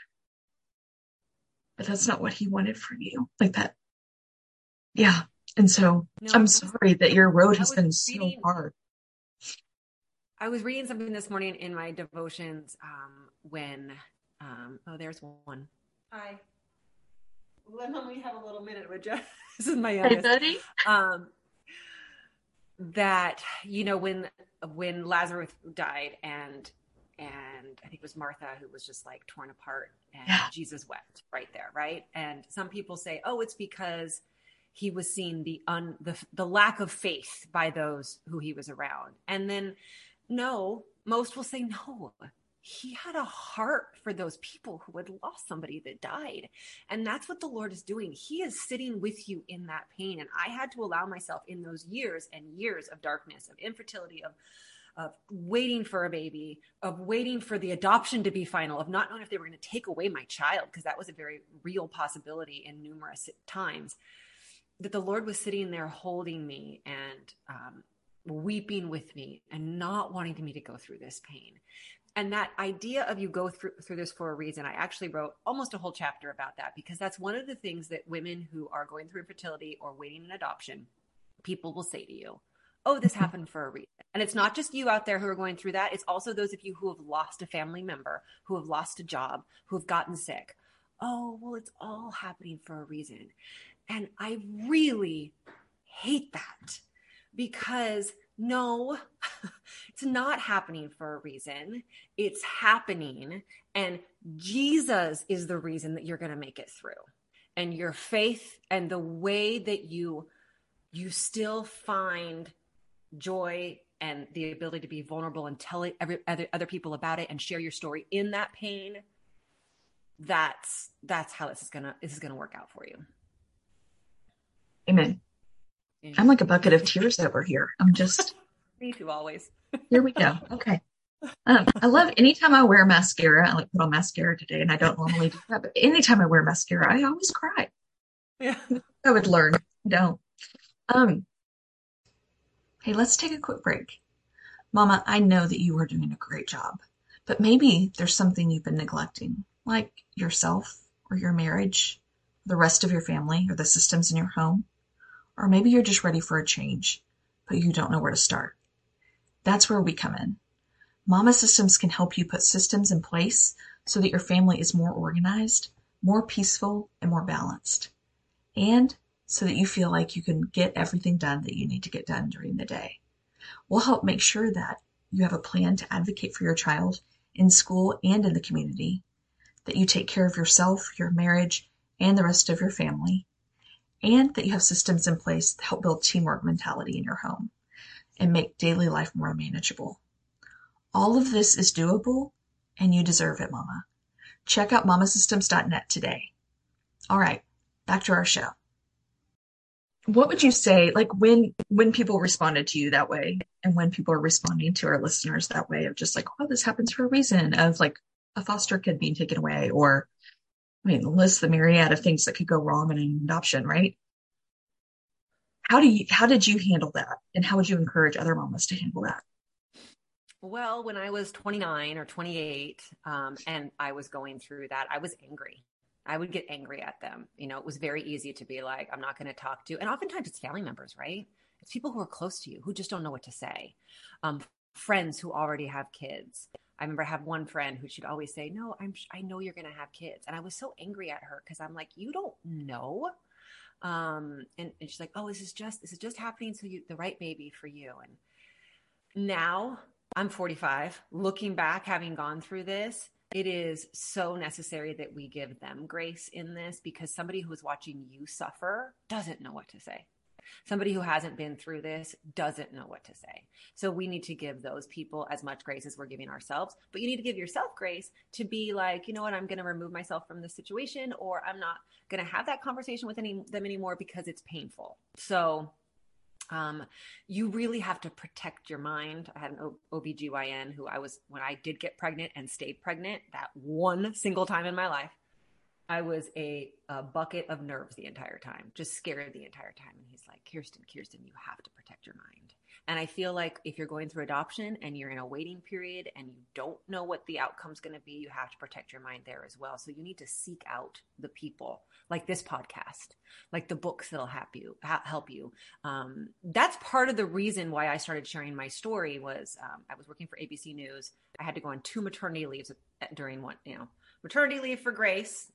but 1.76 1.86
that's 1.86 2.06
not 2.06 2.20
what 2.20 2.32
he 2.32 2.48
wanted 2.48 2.76
for 2.76 2.94
you. 2.98 3.28
Like 3.40 3.54
that. 3.54 3.74
Yeah. 4.94 5.22
And 5.56 5.70
so 5.70 6.06
no, 6.20 6.32
I'm 6.32 6.46
sorry 6.46 6.94
that 6.94 7.12
your 7.12 7.30
road 7.30 7.56
has 7.58 7.70
been 7.72 7.90
reading, 8.08 8.36
so 8.36 8.40
hard. 8.44 8.72
I 10.38 10.48
was 10.48 10.62
reading 10.62 10.86
something 10.86 11.12
this 11.12 11.30
morning 11.30 11.54
in 11.56 11.74
my 11.74 11.90
devotions 11.92 12.76
um, 12.82 13.28
when, 13.42 13.92
um, 14.40 14.80
oh, 14.86 14.96
there's 14.96 15.20
one. 15.44 15.68
Hi. 16.12 16.38
Let 17.72 17.90
me 18.06 18.20
have 18.20 18.34
a 18.42 18.44
little 18.44 18.62
minute 18.62 18.90
with 18.90 19.06
you. 19.06 19.18
this 19.58 19.68
is 19.68 19.76
my 19.76 19.92
youngest. 19.92 20.26
Hey, 20.26 20.34
buddy. 20.34 20.58
Um, 20.86 21.28
that, 22.78 23.42
you 23.64 23.84
know, 23.84 23.96
when, 23.96 24.28
when 24.74 25.04
Lazarus 25.04 25.50
died 25.74 26.16
and 26.22 26.70
and 27.18 27.80
I 27.84 27.88
think 27.88 27.94
it 27.94 28.02
was 28.02 28.16
Martha 28.16 28.46
who 28.60 28.66
was 28.72 28.84
just 28.84 29.06
like 29.06 29.26
torn 29.26 29.50
apart 29.50 29.92
and 30.12 30.24
yeah. 30.26 30.46
Jesus 30.52 30.88
wept 30.88 31.22
right 31.32 31.48
there, 31.52 31.70
right? 31.74 32.04
And 32.14 32.44
some 32.48 32.68
people 32.68 32.96
say, 32.96 33.22
"Oh, 33.24 33.40
it's 33.40 33.54
because 33.54 34.22
he 34.72 34.90
was 34.90 35.14
seeing 35.14 35.44
the 35.44 35.62
un 35.68 35.96
the 36.00 36.16
the 36.32 36.46
lack 36.46 36.80
of 36.80 36.90
faith 36.90 37.46
by 37.52 37.70
those 37.70 38.18
who 38.28 38.38
he 38.38 38.52
was 38.52 38.68
around." 38.68 39.14
And 39.28 39.48
then 39.48 39.76
no, 40.28 40.84
most 41.04 41.36
will 41.36 41.44
say 41.44 41.62
no. 41.62 42.14
He 42.66 42.94
had 42.94 43.14
a 43.14 43.24
heart 43.24 43.88
for 44.02 44.14
those 44.14 44.38
people 44.38 44.82
who 44.86 44.96
had 44.96 45.10
lost 45.22 45.46
somebody 45.46 45.82
that 45.84 46.00
died. 46.00 46.48
And 46.88 47.06
that's 47.06 47.28
what 47.28 47.40
the 47.40 47.46
Lord 47.46 47.74
is 47.74 47.82
doing. 47.82 48.12
He 48.12 48.36
is 48.36 48.66
sitting 48.66 49.02
with 49.02 49.28
you 49.28 49.44
in 49.48 49.66
that 49.66 49.84
pain. 49.98 50.18
And 50.18 50.30
I 50.34 50.48
had 50.48 50.72
to 50.72 50.82
allow 50.82 51.04
myself 51.04 51.42
in 51.46 51.62
those 51.62 51.84
years 51.84 52.26
and 52.32 52.58
years 52.58 52.88
of 52.88 53.02
darkness, 53.02 53.50
of 53.50 53.58
infertility, 53.58 54.24
of 54.24 54.32
of 54.96 55.12
waiting 55.28 55.84
for 55.84 56.04
a 56.04 56.10
baby, 56.10 56.60
of 56.80 57.00
waiting 57.00 57.40
for 57.40 57.58
the 57.58 57.72
adoption 57.72 58.22
to 58.22 58.30
be 58.30 58.44
final, 58.44 58.78
of 58.78 58.88
not 58.88 59.10
knowing 59.10 59.22
if 59.22 59.28
they 59.28 59.36
were 59.36 59.46
going 59.46 59.58
to 59.58 59.68
take 59.68 59.88
away 59.88 60.08
my 60.08 60.22
child, 60.28 60.66
because 60.66 60.84
that 60.84 60.96
was 60.96 61.08
a 61.08 61.12
very 61.12 61.40
real 61.64 61.88
possibility 61.88 62.62
in 62.64 62.80
numerous 62.80 63.28
times. 63.44 63.96
That 64.78 64.92
the 64.92 65.00
Lord 65.00 65.26
was 65.26 65.38
sitting 65.38 65.72
there 65.72 65.88
holding 65.88 66.46
me 66.46 66.80
and 66.86 67.34
um, 67.48 67.82
weeping 68.26 68.88
with 68.88 69.14
me 69.16 69.42
and 69.50 69.78
not 69.78 70.14
wanting 70.14 70.42
me 70.42 70.52
to 70.52 70.60
go 70.60 70.76
through 70.76 70.98
this 70.98 71.20
pain. 71.28 71.54
And 72.16 72.32
that 72.32 72.50
idea 72.58 73.04
of 73.04 73.18
you 73.18 73.28
go 73.28 73.48
through 73.48 73.72
through 73.82 73.96
this 73.96 74.12
for 74.12 74.30
a 74.30 74.34
reason, 74.34 74.66
I 74.66 74.72
actually 74.72 75.08
wrote 75.08 75.34
almost 75.44 75.74
a 75.74 75.78
whole 75.78 75.92
chapter 75.92 76.30
about 76.30 76.56
that 76.58 76.74
because 76.76 76.98
that's 76.98 77.18
one 77.18 77.34
of 77.34 77.46
the 77.46 77.56
things 77.56 77.88
that 77.88 78.06
women 78.06 78.46
who 78.52 78.68
are 78.72 78.84
going 78.84 79.08
through 79.08 79.22
infertility 79.22 79.78
or 79.80 79.92
waiting 79.94 80.24
an 80.24 80.30
adoption, 80.30 80.86
people 81.42 81.72
will 81.72 81.82
say 81.82 82.04
to 82.04 82.12
you, 82.12 82.40
oh, 82.86 83.00
this 83.00 83.12
mm-hmm. 83.12 83.20
happened 83.20 83.48
for 83.48 83.66
a 83.66 83.70
reason. 83.70 83.88
And 84.12 84.22
it's 84.22 84.34
not 84.34 84.54
just 84.54 84.74
you 84.74 84.88
out 84.88 85.06
there 85.06 85.18
who 85.18 85.26
are 85.26 85.34
going 85.34 85.56
through 85.56 85.72
that. 85.72 85.92
It's 85.92 86.04
also 86.06 86.32
those 86.32 86.52
of 86.52 86.62
you 86.62 86.74
who 86.78 86.88
have 86.88 87.00
lost 87.04 87.42
a 87.42 87.46
family 87.46 87.82
member, 87.82 88.22
who 88.44 88.56
have 88.56 88.66
lost 88.66 89.00
a 89.00 89.04
job, 89.04 89.42
who 89.66 89.76
have 89.76 89.86
gotten 89.86 90.16
sick. 90.16 90.56
Oh, 91.00 91.38
well, 91.40 91.56
it's 91.56 91.72
all 91.80 92.12
happening 92.12 92.60
for 92.62 92.80
a 92.80 92.84
reason. 92.84 93.28
And 93.88 94.08
I 94.18 94.38
really 94.68 95.32
hate 95.84 96.32
that 96.32 96.78
because 97.34 98.12
no, 98.36 98.98
it's 99.88 100.02
not 100.02 100.40
happening 100.40 100.90
for 100.96 101.14
a 101.14 101.18
reason. 101.18 101.82
It's 102.16 102.42
happening. 102.42 103.42
And 103.74 104.00
Jesus 104.36 105.24
is 105.28 105.46
the 105.46 105.58
reason 105.58 105.94
that 105.94 106.04
you're 106.04 106.18
going 106.18 106.30
to 106.30 106.36
make 106.36 106.58
it 106.58 106.70
through. 106.70 106.92
And 107.56 107.72
your 107.72 107.92
faith 107.92 108.58
and 108.70 108.90
the 108.90 108.98
way 108.98 109.58
that 109.58 109.84
you 109.84 110.28
you 110.90 111.10
still 111.10 111.64
find 111.64 112.52
joy 113.18 113.78
and 114.00 114.28
the 114.32 114.52
ability 114.52 114.80
to 114.80 114.88
be 114.88 115.02
vulnerable 115.02 115.46
and 115.46 115.58
tell 115.58 115.84
every, 116.00 116.18
other, 116.28 116.46
other 116.52 116.66
people 116.66 116.94
about 116.94 117.18
it 117.18 117.28
and 117.30 117.40
share 117.40 117.58
your 117.58 117.72
story 117.72 118.06
in 118.10 118.30
that 118.30 118.52
pain 118.52 118.96
that's 120.18 120.90
that's 121.02 121.32
how 121.32 121.48
this 121.48 121.62
is 121.62 121.70
gonna 121.70 121.94
this 122.00 122.12
is 122.12 122.20
gonna 122.20 122.36
work 122.36 122.54
out 122.56 122.70
for 122.70 122.84
you 122.86 122.96
amen 124.88 125.20
i'm 126.18 126.26
like 126.26 126.40
a 126.40 126.44
bucket 126.44 126.72
of 126.72 126.84
tears 126.84 127.18
over 127.18 127.42
here 127.42 127.70
i'm 127.80 127.92
just 127.94 128.34
me 128.80 128.92
too 128.92 129.10
always 129.10 129.50
here 129.90 130.02
we 130.02 130.12
go 130.12 130.36
okay 130.50 130.80
um, 131.46 131.64
I 131.80 131.86
love 131.86 132.12
anytime 132.18 132.52
I 132.52 132.64
wear 132.64 132.84
mascara. 132.84 133.48
I 133.48 133.54
like 133.54 133.72
put 133.72 133.80
on 133.80 133.88
mascara 133.88 134.36
today, 134.36 134.60
and 134.60 134.70
I 134.70 134.76
don't 134.76 134.98
normally 134.98 135.30
do 135.30 135.38
that. 135.48 135.62
But 135.62 135.72
anytime 135.74 136.20
I 136.20 136.26
wear 136.26 136.42
mascara, 136.42 136.92
I 136.92 137.02
always 137.02 137.30
cry. 137.30 137.70
Yeah, 138.38 138.58
I 139.06 139.10
would 139.10 139.26
learn. 139.26 139.54
Don't. 139.88 140.20
Um, 140.94 141.24
Hey, 142.84 142.92
let's 142.92 143.16
take 143.16 143.32
a 143.32 143.38
quick 143.38 143.62
break. 143.62 144.02
Mama, 144.70 145.02
I 145.06 145.18
know 145.18 145.46
that 145.46 145.62
you 145.62 145.78
are 145.78 145.86
doing 145.86 146.12
a 146.12 146.16
great 146.16 146.46
job, 146.46 146.80
but 147.24 147.40
maybe 147.40 147.90
there's 147.96 148.14
something 148.14 148.50
you've 148.50 148.64
been 148.64 148.76
neglecting, 148.76 149.46
like 149.64 149.90
yourself 150.16 150.82
or 151.10 151.16
your 151.16 151.32
marriage, 151.32 151.98
the 152.44 152.56
rest 152.56 152.84
of 152.84 152.92
your 152.92 153.00
family, 153.00 153.46
or 153.48 153.56
the 153.56 153.64
systems 153.64 154.10
in 154.10 154.18
your 154.18 154.26
home. 154.26 154.64
Or 155.36 155.48
maybe 155.48 155.70
you're 155.70 155.82
just 155.82 156.04
ready 156.04 156.20
for 156.20 156.38
a 156.38 156.46
change, 156.46 157.02
but 157.48 157.58
you 157.58 157.72
don't 157.72 157.90
know 157.90 157.98
where 157.98 158.10
to 158.10 158.16
start. 158.16 158.56
That's 159.42 159.68
where 159.68 159.80
we 159.80 159.92
come 159.92 160.14
in. 160.14 160.36
Mama 161.06 161.32
Systems 161.32 161.76
can 161.76 161.90
help 161.90 162.16
you 162.16 162.24
put 162.24 162.42
systems 162.42 162.90
in 162.90 163.02
place 163.02 163.54
so 163.84 164.00
that 164.00 164.10
your 164.10 164.20
family 164.20 164.58
is 164.58 164.72
more 164.74 164.90
organized, 164.90 165.68
more 166.02 166.22
peaceful, 166.22 166.88
and 167.02 167.10
more 167.10 167.22
balanced. 167.22 167.90
And 168.56 168.96
so 169.26 169.44
that 169.44 169.56
you 169.56 169.66
feel 169.66 169.90
like 169.90 170.16
you 170.16 170.22
can 170.22 170.42
get 170.42 170.72
everything 170.76 171.16
done 171.16 171.42
that 171.42 171.56
you 171.56 171.66
need 171.66 171.82
to 171.82 171.90
get 171.90 172.06
done 172.06 172.30
during 172.30 172.56
the 172.56 172.64
day. 172.64 173.00
We'll 173.68 173.80
help 173.80 174.04
make 174.04 174.20
sure 174.20 174.52
that 174.52 174.80
you 175.10 175.22
have 175.24 175.32
a 175.32 175.38
plan 175.38 175.76
to 175.76 175.92
advocate 175.92 176.34
for 176.34 176.44
your 176.44 176.54
child 176.54 177.00
in 177.34 177.50
school 177.50 177.98
and 178.02 178.24
in 178.24 178.32
the 178.32 178.40
community, 178.40 179.02
that 179.64 179.76
you 179.76 179.86
take 179.86 180.06
care 180.06 180.26
of 180.26 180.36
yourself, 180.36 180.98
your 180.98 181.10
marriage, 181.10 181.68
and 182.00 182.16
the 182.16 182.24
rest 182.24 182.48
of 182.48 182.60
your 182.60 182.70
family, 182.70 183.26
and 184.04 184.34
that 184.34 184.46
you 184.46 184.52
have 184.52 184.62
systems 184.62 185.06
in 185.06 185.16
place 185.16 185.54
to 185.54 185.64
help 185.64 185.82
build 185.82 186.02
teamwork 186.02 186.44
mentality 186.44 186.98
in 186.98 187.04
your 187.04 187.16
home 187.16 187.50
and 188.20 188.32
make 188.32 188.58
daily 188.58 188.88
life 188.88 189.10
more 189.14 189.34
manageable. 189.34 190.00
All 190.92 191.16
of 191.16 191.32
this 191.32 191.56
is 191.56 191.72
doable 191.72 192.30
and 192.78 192.94
you 192.94 193.02
deserve 193.02 193.40
it, 193.40 193.50
Mama. 193.50 193.84
Check 194.46 194.72
out 194.72 194.86
mamasystems.net 194.86 195.88
today. 195.88 196.32
All 197.10 197.18
right, 197.18 197.42
back 197.86 198.04
to 198.04 198.12
our 198.12 198.24
show 198.24 198.48
what 200.06 200.28
would 200.28 200.42
you 200.42 200.50
say 200.50 200.90
like 200.94 201.12
when 201.14 201.54
when 201.68 201.92
people 201.92 202.20
responded 202.20 202.66
to 202.66 202.78
you 202.78 202.90
that 202.90 203.08
way 203.08 203.38
and 203.62 203.74
when 203.74 203.90
people 203.90 204.12
are 204.12 204.20
responding 204.20 204.74
to 204.74 204.86
our 204.86 205.00
listeners 205.00 205.48
that 205.48 205.70
way 205.70 205.86
of 205.86 205.94
just 205.94 206.14
like 206.14 206.26
oh 206.40 206.46
this 206.46 206.62
happens 206.62 206.92
for 206.92 207.04
a 207.04 207.08
reason 207.08 207.54
of 207.54 207.80
like 207.80 207.98
a 208.36 208.44
foster 208.44 208.78
kid 208.78 208.98
being 208.98 209.14
taken 209.14 209.38
away 209.38 209.70
or 209.70 210.06
i 210.84 210.88
mean 210.88 211.02
list 211.02 211.40
the 211.40 211.48
myriad 211.48 211.92
of 211.92 212.00
things 212.00 212.24
that 212.24 212.34
could 212.34 212.46
go 212.46 212.56
wrong 212.56 212.90
in 212.90 212.98
an 212.98 213.20
adoption 213.24 213.66
right 213.66 213.96
how 215.62 215.80
do 215.80 215.88
you 215.88 216.06
how 216.10 216.26
did 216.26 216.46
you 216.46 216.58
handle 216.58 216.90
that 216.94 217.18
and 217.34 217.44
how 217.44 217.56
would 217.56 217.68
you 217.68 217.76
encourage 217.76 218.16
other 218.16 218.34
mamas 218.34 218.66
to 218.66 218.76
handle 218.76 219.02
that 219.02 219.22
well 220.42 220.84
when 220.84 220.96
i 220.96 221.10
was 221.10 221.32
29 221.32 221.98
or 221.98 222.04
28 222.04 222.82
um, 223.04 223.36
and 223.46 223.70
i 223.78 223.92
was 223.92 224.08
going 224.08 224.38
through 224.38 224.68
that 224.68 224.86
i 224.90 224.98
was 224.98 225.14
angry 225.22 225.64
I 226.06 226.18
would 226.18 226.32
get 226.32 226.46
angry 226.48 226.82
at 226.82 227.00
them. 227.00 227.28
You 227.36 227.46
know, 227.46 227.58
it 227.58 227.64
was 227.64 227.78
very 227.78 228.02
easy 228.02 228.32
to 228.34 228.44
be 228.44 228.62
like, 228.62 228.88
I'm 228.92 229.00
not 229.00 229.18
going 229.18 229.28
to 229.28 229.34
talk 229.34 229.64
to. 229.66 229.78
And 229.78 229.88
oftentimes 229.88 230.28
it's 230.28 230.38
family 230.38 230.60
members, 230.60 230.94
right? 230.98 231.26
It's 231.62 231.72
people 231.72 231.92
who 231.92 232.00
are 232.00 232.06
close 232.06 232.40
to 232.42 232.50
you 232.50 232.60
who 232.62 232.74
just 232.74 232.90
don't 232.90 233.02
know 233.02 233.10
what 233.10 233.22
to 233.22 233.32
say. 233.32 233.74
Um, 234.22 234.42
friends 234.74 235.18
who 235.18 235.32
already 235.32 235.66
have 235.66 235.86
kids. 235.98 236.48
I 236.78 236.84
remember 236.84 237.02
I 237.02 237.06
have 237.06 237.22
one 237.22 237.46
friend 237.46 237.78
who 237.78 237.88
should 237.88 238.04
always 238.04 238.34
say, 238.34 238.50
"No, 238.50 238.74
I'm 238.80 238.94
I 239.12 239.20
know 239.20 239.40
you're 239.40 239.54
going 239.54 239.66
to 239.66 239.78
have 239.78 239.92
kids," 239.92 240.24
and 240.26 240.34
I 240.34 240.40
was 240.40 240.54
so 240.54 240.74
angry 240.78 241.10
at 241.10 241.22
her 241.22 241.42
because 241.44 241.60
I'm 241.60 241.74
like, 241.74 241.90
"You 241.94 242.12
don't 242.12 242.34
know," 242.44 243.10
um, 243.82 244.44
and, 244.58 244.72
and 244.80 244.90
she's 244.90 245.00
like, 245.00 245.12
"Oh, 245.14 245.28
this 245.28 245.40
is 245.40 245.52
just 245.52 245.80
this 245.80 245.92
is 245.92 245.98
just 245.98 246.18
happening 246.18 246.54
so 246.54 246.66
you 246.66 246.82
the 246.88 246.96
right 246.96 247.18
baby 247.18 247.50
for 247.50 247.66
you." 247.66 247.94
And 248.02 249.26
now 249.26 249.78
I'm 250.16 250.28
45, 250.28 251.02
looking 251.10 251.54
back, 251.54 251.86
having 251.86 252.14
gone 252.14 252.40
through 252.40 252.64
this, 252.64 253.10
it 253.34 253.46
is 253.46 253.88
so 253.92 254.36
necessary 254.36 254.94
that 254.94 255.12
we 255.12 255.28
give 255.28 255.58
them 255.60 255.86
grace 255.86 256.28
in 256.32 256.54
this 256.54 256.80
because 256.82 257.10
somebody 257.10 257.40
who's 257.40 257.64
watching 257.64 258.04
you 258.08 258.26
suffer 258.26 258.94
doesn't 259.08 259.40
know 259.40 259.52
what 259.52 259.68
to 259.68 259.80
say. 259.80 260.06
Somebody 260.66 260.92
who 260.92 261.00
hasn't 261.00 261.36
been 261.36 261.56
through 261.56 261.82
this 261.82 262.14
doesn't 262.34 262.72
know 262.72 262.84
what 262.86 263.04
to 263.04 263.14
say. 263.14 263.44
So 263.74 263.90
we 263.90 264.06
need 264.06 264.22
to 264.24 264.34
give 264.34 264.62
those 264.62 264.86
people 264.88 265.26
as 265.30 265.42
much 265.42 265.64
grace 265.64 265.86
as 265.86 265.96
we're 265.98 266.06
giving 266.06 266.28
ourselves. 266.28 266.74
But 266.92 267.00
you 267.00 267.08
need 267.08 267.16
to 267.16 267.22
give 267.22 267.36
yourself 267.36 267.74
grace 267.76 268.10
to 268.32 268.44
be 268.44 268.72
like, 268.72 269.08
you 269.08 269.14
know 269.14 269.22
what, 269.22 269.34
I'm 269.34 269.46
going 269.46 269.58
to 269.58 269.64
remove 269.64 269.92
myself 269.92 270.26
from 270.26 270.40
this 270.40 270.54
situation 270.54 271.12
or 271.18 271.42
I'm 271.46 271.60
not 271.60 271.76
going 272.10 272.24
to 272.24 272.30
have 272.30 272.46
that 272.46 272.62
conversation 272.62 273.06
with 273.06 273.18
any, 273.18 273.44
them 273.50 273.64
anymore 273.64 273.96
because 273.96 274.28
it's 274.28 274.42
painful. 274.46 274.98
So 275.16 275.70
um, 276.50 276.84
you 277.26 277.48
really 277.48 277.80
have 277.80 278.00
to 278.02 278.10
protect 278.10 278.68
your 278.68 278.78
mind. 278.78 279.30
I 279.34 279.38
had 279.38 279.52
an 279.52 279.72
OBGYN 279.92 280.74
who 280.74 280.86
I 280.86 280.98
was, 280.98 281.18
when 281.28 281.42
I 281.42 281.58
did 281.62 281.80
get 281.80 281.96
pregnant 281.96 282.32
and 282.36 282.48
stayed 282.48 282.80
pregnant, 282.82 283.22
that 283.32 283.48
one 283.54 284.14
single 284.14 284.46
time 284.46 284.66
in 284.66 284.74
my 284.74 284.88
life, 284.88 285.10
I 285.88 286.02
was 286.02 286.30
a, 286.36 286.70
a 286.88 287.02
bucket 287.02 287.46
of 287.48 287.62
nerves 287.62 287.96
the 287.96 288.06
entire 288.06 288.38
time, 288.38 288.72
just 288.74 288.94
scared 288.94 289.32
the 289.32 289.44
entire 289.44 289.72
time. 289.76 289.94
And 289.96 290.06
he's 290.10 290.22
like, 290.28 290.40
Kerstin, 290.44 290.82
Kerstin, 290.82 291.24
you 291.24 291.32
have 291.48 291.62
to 291.62 291.70
protect 291.70 292.06
your 292.06 292.14
mind. 292.16 292.54
And 292.86 292.98
I 292.98 293.06
feel 293.06 293.32
like 293.32 293.58
if 293.64 293.78
you're 293.78 293.86
going 293.86 294.10
through 294.10 294.24
adoption 294.24 294.76
and 294.82 294.96
you're 294.96 295.10
in 295.10 295.18
a 295.18 295.26
waiting 295.26 295.62
period 295.68 296.10
and 296.16 296.28
you 296.28 296.42
don't 296.54 296.76
know 296.86 297.04
what 297.04 297.24
the 297.26 297.38
outcome's 297.38 297.80
going 297.80 297.94
to 297.94 298.02
be, 298.04 298.12
you 298.12 298.28
have 298.28 298.50
to 298.50 298.58
protect 298.58 298.92
your 298.92 299.00
mind 299.00 299.22
there 299.24 299.42
as 299.46 299.56
well. 299.58 299.78
So 299.78 299.90
you 299.90 300.02
need 300.02 300.18
to 300.18 300.26
seek 300.26 300.62
out 300.68 301.00
the 301.18 301.28
people 301.28 301.82
like 302.10 302.26
this 302.26 302.42
podcast, 302.42 303.14
like 303.52 303.68
the 303.68 303.74
books 303.74 304.10
that'll 304.10 304.26
help 304.26 304.54
you. 304.54 304.76
Help 304.82 305.30
you. 305.30 305.52
Um, 305.82 306.28
that's 306.42 306.76
part 306.82 307.08
of 307.08 307.16
the 307.16 307.24
reason 307.24 307.70
why 307.70 307.88
I 307.88 307.96
started 307.96 308.26
sharing 308.26 308.54
my 308.54 308.68
story. 308.68 309.18
Was 309.18 309.56
um, 309.62 309.82
I 309.90 309.94
was 309.94 310.06
working 310.06 310.26
for 310.26 310.36
ABC 310.36 310.74
News. 310.74 311.12
I 311.40 311.44
had 311.44 311.54
to 311.54 311.62
go 311.62 311.70
on 311.70 311.80
two 311.80 312.02
maternity 312.02 312.46
leaves 312.46 312.70
during 313.14 313.40
one, 313.40 313.56
you 313.64 313.76
know, 313.76 313.88
maternity 314.22 314.60
leave 314.60 314.80
for 314.80 314.92
Grace, 314.92 315.50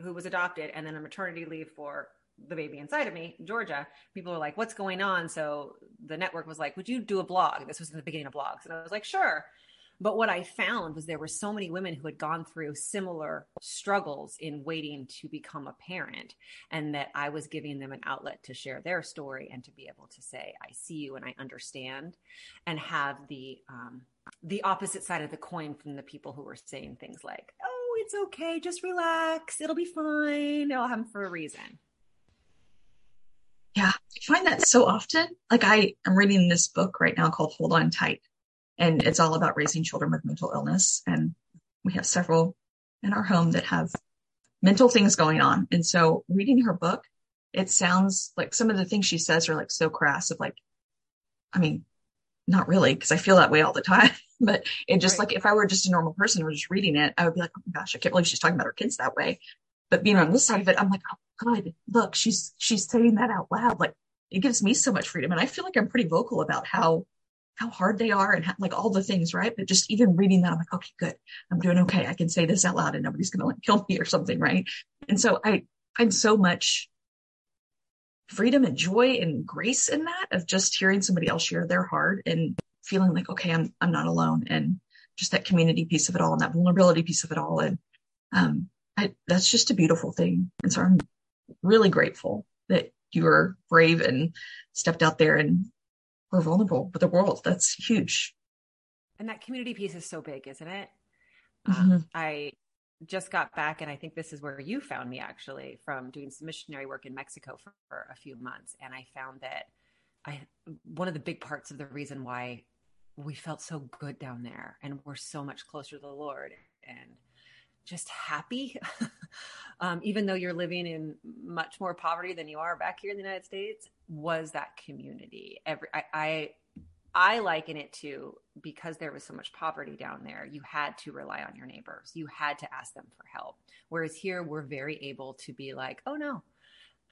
who 0.00 0.12
was 0.12 0.26
adopted, 0.26 0.70
and 0.74 0.86
then 0.86 0.96
a 0.96 1.00
maternity 1.00 1.44
leave 1.44 1.70
for 1.74 2.08
the 2.48 2.54
baby 2.54 2.78
inside 2.78 3.08
of 3.08 3.14
me, 3.14 3.36
Georgia, 3.44 3.86
people 4.14 4.32
were 4.32 4.38
like, 4.38 4.56
what's 4.56 4.74
going 4.74 5.02
on? 5.02 5.28
So 5.28 5.74
the 6.06 6.16
network 6.16 6.46
was 6.46 6.58
like, 6.58 6.76
would 6.76 6.88
you 6.88 7.00
do 7.00 7.18
a 7.18 7.24
blog? 7.24 7.66
This 7.66 7.80
was 7.80 7.90
in 7.90 7.96
the 7.96 8.02
beginning 8.02 8.26
of 8.26 8.32
blogs. 8.32 8.64
And 8.64 8.72
I 8.72 8.82
was 8.82 8.92
like, 8.92 9.04
sure. 9.04 9.44
But 10.00 10.16
what 10.16 10.28
I 10.28 10.44
found 10.44 10.94
was 10.94 11.06
there 11.06 11.18
were 11.18 11.26
so 11.26 11.52
many 11.52 11.70
women 11.70 11.94
who 11.94 12.06
had 12.06 12.18
gone 12.18 12.44
through 12.44 12.76
similar 12.76 13.46
struggles 13.60 14.36
in 14.38 14.62
waiting 14.62 15.08
to 15.20 15.28
become 15.28 15.66
a 15.66 15.74
parent, 15.84 16.34
and 16.70 16.94
that 16.94 17.08
I 17.16 17.30
was 17.30 17.48
giving 17.48 17.80
them 17.80 17.90
an 17.90 18.02
outlet 18.06 18.40
to 18.44 18.54
share 18.54 18.80
their 18.80 19.02
story 19.02 19.50
and 19.52 19.64
to 19.64 19.72
be 19.72 19.88
able 19.92 20.08
to 20.14 20.22
say, 20.22 20.54
I 20.62 20.72
see 20.72 20.94
you 20.94 21.16
and 21.16 21.24
I 21.24 21.34
understand, 21.36 22.16
and 22.64 22.78
have 22.78 23.16
the, 23.28 23.58
um, 23.68 24.02
the 24.44 24.62
opposite 24.62 25.02
side 25.02 25.22
of 25.22 25.32
the 25.32 25.36
coin 25.36 25.74
from 25.74 25.96
the 25.96 26.02
people 26.04 26.32
who 26.32 26.42
were 26.42 26.54
saying 26.54 26.98
things 27.00 27.24
like, 27.24 27.52
oh, 27.64 27.77
it's 27.98 28.14
okay, 28.14 28.60
just 28.60 28.82
relax, 28.82 29.60
it'll 29.60 29.76
be 29.76 29.84
fine, 29.84 30.70
it'll 30.70 30.88
happen 30.88 31.04
for 31.04 31.24
a 31.24 31.30
reason. 31.30 31.78
Yeah, 33.74 33.92
I 33.92 34.20
find 34.26 34.46
that 34.46 34.62
so 34.66 34.86
often. 34.86 35.28
Like 35.50 35.64
I 35.64 35.94
am 36.06 36.16
reading 36.16 36.48
this 36.48 36.68
book 36.68 37.00
right 37.00 37.16
now 37.16 37.30
called 37.30 37.54
Hold 37.58 37.72
On 37.72 37.90
Tight. 37.90 38.22
and 38.78 39.02
it's 39.02 39.20
all 39.20 39.34
about 39.34 39.56
raising 39.56 39.82
children 39.82 40.10
with 40.10 40.24
mental 40.24 40.52
illness. 40.54 41.02
And 41.06 41.34
we 41.84 41.92
have 41.94 42.06
several 42.06 42.56
in 43.02 43.12
our 43.12 43.22
home 43.24 43.52
that 43.52 43.64
have 43.64 43.90
mental 44.62 44.88
things 44.88 45.16
going 45.16 45.40
on. 45.40 45.66
And 45.72 45.84
so 45.84 46.24
reading 46.28 46.62
her 46.62 46.72
book, 46.72 47.04
it 47.52 47.70
sounds 47.70 48.32
like 48.36 48.54
some 48.54 48.70
of 48.70 48.76
the 48.76 48.84
things 48.84 49.06
she 49.06 49.18
says 49.18 49.48
are 49.48 49.56
like 49.56 49.70
so 49.70 49.90
crass 49.90 50.30
of 50.30 50.38
like, 50.40 50.54
I 51.52 51.58
mean, 51.58 51.84
not 52.46 52.68
really, 52.68 52.94
because 52.94 53.12
I 53.12 53.16
feel 53.16 53.36
that 53.36 53.50
way 53.50 53.62
all 53.62 53.72
the 53.72 53.82
time. 53.82 54.10
But 54.40 54.64
it 54.86 55.00
just 55.00 55.18
right. 55.18 55.28
like 55.28 55.36
if 55.36 55.46
I 55.46 55.52
were 55.52 55.66
just 55.66 55.86
a 55.86 55.90
normal 55.90 56.14
person 56.14 56.42
or 56.42 56.50
just 56.50 56.70
reading 56.70 56.96
it, 56.96 57.14
I 57.16 57.24
would 57.24 57.34
be 57.34 57.40
like, 57.40 57.50
oh 57.56 57.62
my 57.66 57.80
gosh, 57.80 57.94
I 57.94 57.98
can't 57.98 58.12
believe 58.12 58.26
she's 58.26 58.38
talking 58.38 58.54
about 58.54 58.66
her 58.66 58.72
kids 58.72 58.96
that 58.96 59.14
way. 59.14 59.40
But 59.90 60.02
being 60.02 60.16
on 60.16 60.32
this 60.32 60.46
side 60.46 60.60
of 60.60 60.68
it, 60.68 60.76
I'm 60.78 60.90
like, 60.90 61.02
oh 61.12 61.44
God, 61.44 61.72
look, 61.90 62.14
she's 62.14 62.54
she's 62.58 62.88
saying 62.88 63.16
that 63.16 63.30
out 63.30 63.48
loud. 63.50 63.80
Like 63.80 63.94
it 64.30 64.40
gives 64.40 64.62
me 64.62 64.74
so 64.74 64.92
much 64.92 65.08
freedom. 65.08 65.32
And 65.32 65.40
I 65.40 65.46
feel 65.46 65.64
like 65.64 65.76
I'm 65.76 65.88
pretty 65.88 66.08
vocal 66.08 66.40
about 66.40 66.66
how 66.66 67.06
how 67.56 67.70
hard 67.70 67.98
they 67.98 68.12
are 68.12 68.32
and 68.32 68.44
how, 68.44 68.54
like 68.60 68.76
all 68.76 68.90
the 68.90 69.02
things, 69.02 69.34
right? 69.34 69.52
But 69.56 69.66
just 69.66 69.90
even 69.90 70.14
reading 70.14 70.42
that, 70.42 70.52
I'm 70.52 70.58
like, 70.58 70.72
okay, 70.72 70.90
good. 70.98 71.14
I'm 71.50 71.58
doing 71.58 71.78
okay. 71.78 72.06
I 72.06 72.14
can 72.14 72.28
say 72.28 72.46
this 72.46 72.64
out 72.64 72.76
loud 72.76 72.94
and 72.94 73.02
nobody's 73.02 73.30
gonna 73.30 73.46
like 73.46 73.62
kill 73.66 73.84
me 73.88 73.98
or 73.98 74.04
something, 74.04 74.38
right? 74.38 74.66
And 75.08 75.20
so 75.20 75.40
I 75.44 75.64
find 75.96 76.14
so 76.14 76.36
much 76.36 76.88
freedom 78.28 78.64
and 78.64 78.76
joy 78.76 79.18
and 79.20 79.46
grace 79.46 79.88
in 79.88 80.04
that 80.04 80.26
of 80.32 80.46
just 80.46 80.76
hearing 80.76 81.02
somebody 81.02 81.28
else 81.28 81.42
share 81.42 81.66
their 81.66 81.82
heart 81.82 82.22
and 82.26 82.58
feeling 82.88 83.12
like, 83.12 83.28
okay, 83.28 83.52
I'm 83.52 83.72
I'm 83.80 83.92
not 83.92 84.06
alone 84.06 84.44
and 84.48 84.80
just 85.16 85.32
that 85.32 85.44
community 85.44 85.84
piece 85.84 86.08
of 86.08 86.14
it 86.14 86.20
all 86.20 86.32
and 86.32 86.40
that 86.40 86.52
vulnerability 86.52 87.02
piece 87.02 87.24
of 87.24 87.32
it 87.32 87.38
all. 87.38 87.60
And 87.60 87.78
um 88.32 88.68
I, 88.96 89.14
that's 89.28 89.50
just 89.50 89.70
a 89.70 89.74
beautiful 89.74 90.12
thing. 90.12 90.50
And 90.64 90.72
so 90.72 90.80
I'm 90.82 90.98
really 91.62 91.88
grateful 91.88 92.46
that 92.68 92.92
you 93.12 93.24
were 93.24 93.56
brave 93.70 94.00
and 94.00 94.34
stepped 94.72 95.02
out 95.02 95.18
there 95.18 95.36
and 95.36 95.66
were 96.32 96.40
vulnerable 96.40 96.90
with 96.92 97.00
the 97.00 97.08
world. 97.08 97.40
That's 97.44 97.74
huge. 97.74 98.34
And 99.18 99.28
that 99.28 99.40
community 99.40 99.74
piece 99.74 99.94
is 99.94 100.04
so 100.04 100.20
big, 100.20 100.48
isn't 100.48 100.66
it? 100.66 100.88
Mm-hmm. 101.68 101.92
Um, 101.92 102.08
I 102.14 102.52
just 103.06 103.30
got 103.30 103.54
back, 103.54 103.80
and 103.80 103.90
I 103.90 103.96
think 103.96 104.14
this 104.14 104.32
is 104.32 104.42
where 104.42 104.60
you 104.60 104.80
found 104.80 105.08
me 105.08 105.20
actually 105.20 105.78
from 105.84 106.10
doing 106.10 106.30
some 106.30 106.46
missionary 106.46 106.86
work 106.86 107.06
in 107.06 107.14
Mexico 107.14 107.56
for, 107.62 107.72
for 107.88 108.08
a 108.10 108.16
few 108.16 108.36
months. 108.36 108.74
And 108.80 108.92
I 108.92 109.06
found 109.14 109.40
that 109.42 109.66
I 110.26 110.40
one 110.84 111.08
of 111.08 111.14
the 111.14 111.20
big 111.20 111.40
parts 111.40 111.70
of 111.70 111.78
the 111.78 111.86
reason 111.86 112.24
why 112.24 112.64
we 113.18 113.34
felt 113.34 113.60
so 113.60 113.80
good 113.98 114.16
down 114.20 114.44
there 114.44 114.76
and 114.82 115.00
we're 115.04 115.16
so 115.16 115.44
much 115.44 115.66
closer 115.66 115.96
to 115.96 116.00
the 116.00 116.08
Lord 116.08 116.52
and 116.86 117.10
just 117.84 118.08
happy, 118.08 118.78
um, 119.80 120.00
even 120.04 120.24
though 120.24 120.34
you're 120.34 120.52
living 120.52 120.86
in 120.86 121.16
much 121.42 121.80
more 121.80 121.94
poverty 121.94 122.32
than 122.32 122.46
you 122.46 122.58
are 122.58 122.76
back 122.76 123.00
here 123.00 123.10
in 123.10 123.16
the 123.16 123.22
United 123.22 123.44
States, 123.44 123.88
was 124.08 124.52
that 124.52 124.76
community. 124.84 125.60
Every 125.66 125.88
I, 125.92 126.04
I 126.14 126.50
I 127.14 127.38
liken 127.40 127.76
it 127.76 127.92
to 127.94 128.36
because 128.62 128.98
there 128.98 129.10
was 129.10 129.24
so 129.24 129.34
much 129.34 129.52
poverty 129.52 129.96
down 129.96 130.20
there, 130.22 130.46
you 130.48 130.60
had 130.64 130.96
to 130.98 131.12
rely 131.12 131.42
on 131.42 131.56
your 131.56 131.66
neighbors. 131.66 132.12
You 132.14 132.26
had 132.26 132.58
to 132.58 132.72
ask 132.72 132.94
them 132.94 133.06
for 133.16 133.24
help. 133.32 133.56
Whereas 133.88 134.14
here, 134.14 134.42
we're 134.44 134.62
very 134.62 134.96
able 135.02 135.34
to 135.44 135.52
be 135.52 135.74
like, 135.74 136.02
oh 136.06 136.14
no, 136.14 136.42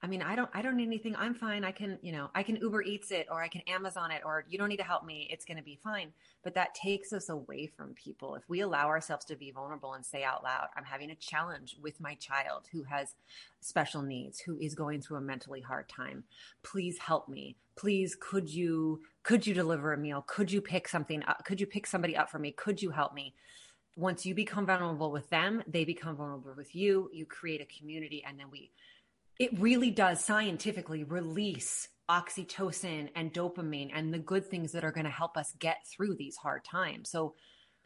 I 0.03 0.07
mean, 0.07 0.21
I 0.21 0.35
don't, 0.35 0.49
I 0.53 0.61
don't 0.61 0.77
need 0.77 0.85
anything. 0.85 1.15
I'm 1.15 1.33
fine. 1.33 1.63
I 1.63 1.71
can, 1.71 1.97
you 2.03 2.11
know, 2.11 2.29
I 2.35 2.43
can 2.43 2.57
Uber 2.57 2.83
Eats 2.83 3.09
it 3.09 3.27
or 3.31 3.41
I 3.41 3.47
can 3.47 3.61
Amazon 3.61 4.11
it 4.11 4.21
or 4.23 4.45
you 4.47 4.59
don't 4.59 4.69
need 4.69 4.77
to 4.77 4.83
help 4.83 5.03
me. 5.03 5.27
It's 5.31 5.43
going 5.43 5.57
to 5.57 5.63
be 5.63 5.79
fine. 5.83 6.11
But 6.43 6.53
that 6.53 6.75
takes 6.75 7.11
us 7.13 7.29
away 7.29 7.65
from 7.65 7.95
people. 7.95 8.35
If 8.35 8.43
we 8.47 8.61
allow 8.61 8.87
ourselves 8.87 9.25
to 9.25 9.35
be 9.35 9.49
vulnerable 9.49 9.93
and 9.93 10.05
say 10.05 10.23
out 10.23 10.43
loud, 10.43 10.67
I'm 10.77 10.83
having 10.83 11.09
a 11.09 11.15
challenge 11.15 11.77
with 11.81 11.99
my 11.99 12.13
child 12.15 12.67
who 12.71 12.83
has 12.83 13.15
special 13.59 14.03
needs, 14.03 14.39
who 14.39 14.59
is 14.59 14.75
going 14.75 15.01
through 15.01 15.17
a 15.17 15.21
mentally 15.21 15.61
hard 15.61 15.89
time. 15.89 16.23
Please 16.61 16.99
help 16.99 17.27
me. 17.27 17.57
Please, 17.75 18.15
could 18.19 18.49
you, 18.49 19.01
could 19.23 19.47
you 19.47 19.55
deliver 19.55 19.93
a 19.93 19.97
meal? 19.97 20.23
Could 20.27 20.51
you 20.51 20.61
pick 20.61 20.87
something 20.87 21.23
up? 21.23 21.43
Could 21.43 21.59
you 21.59 21.65
pick 21.65 21.87
somebody 21.87 22.15
up 22.15 22.29
for 22.29 22.37
me? 22.37 22.51
Could 22.51 22.83
you 22.83 22.91
help 22.91 23.15
me? 23.15 23.33
Once 23.95 24.27
you 24.27 24.35
become 24.35 24.67
vulnerable 24.67 25.11
with 25.11 25.27
them, 25.31 25.63
they 25.67 25.83
become 25.83 26.15
vulnerable 26.15 26.53
with 26.55 26.75
you. 26.75 27.09
You 27.11 27.25
create 27.25 27.61
a 27.61 27.79
community 27.79 28.23
and 28.27 28.39
then 28.39 28.45
we, 28.51 28.69
it 29.39 29.59
really 29.59 29.91
does 29.91 30.23
scientifically 30.23 31.03
release 31.03 31.87
oxytocin 32.09 33.09
and 33.15 33.33
dopamine 33.33 33.91
and 33.93 34.13
the 34.13 34.19
good 34.19 34.45
things 34.45 34.71
that 34.71 34.83
are 34.83 34.91
going 34.91 35.05
to 35.05 35.11
help 35.11 35.37
us 35.37 35.53
get 35.59 35.77
through 35.91 36.15
these 36.15 36.37
hard 36.37 36.63
times. 36.63 37.09
So 37.09 37.35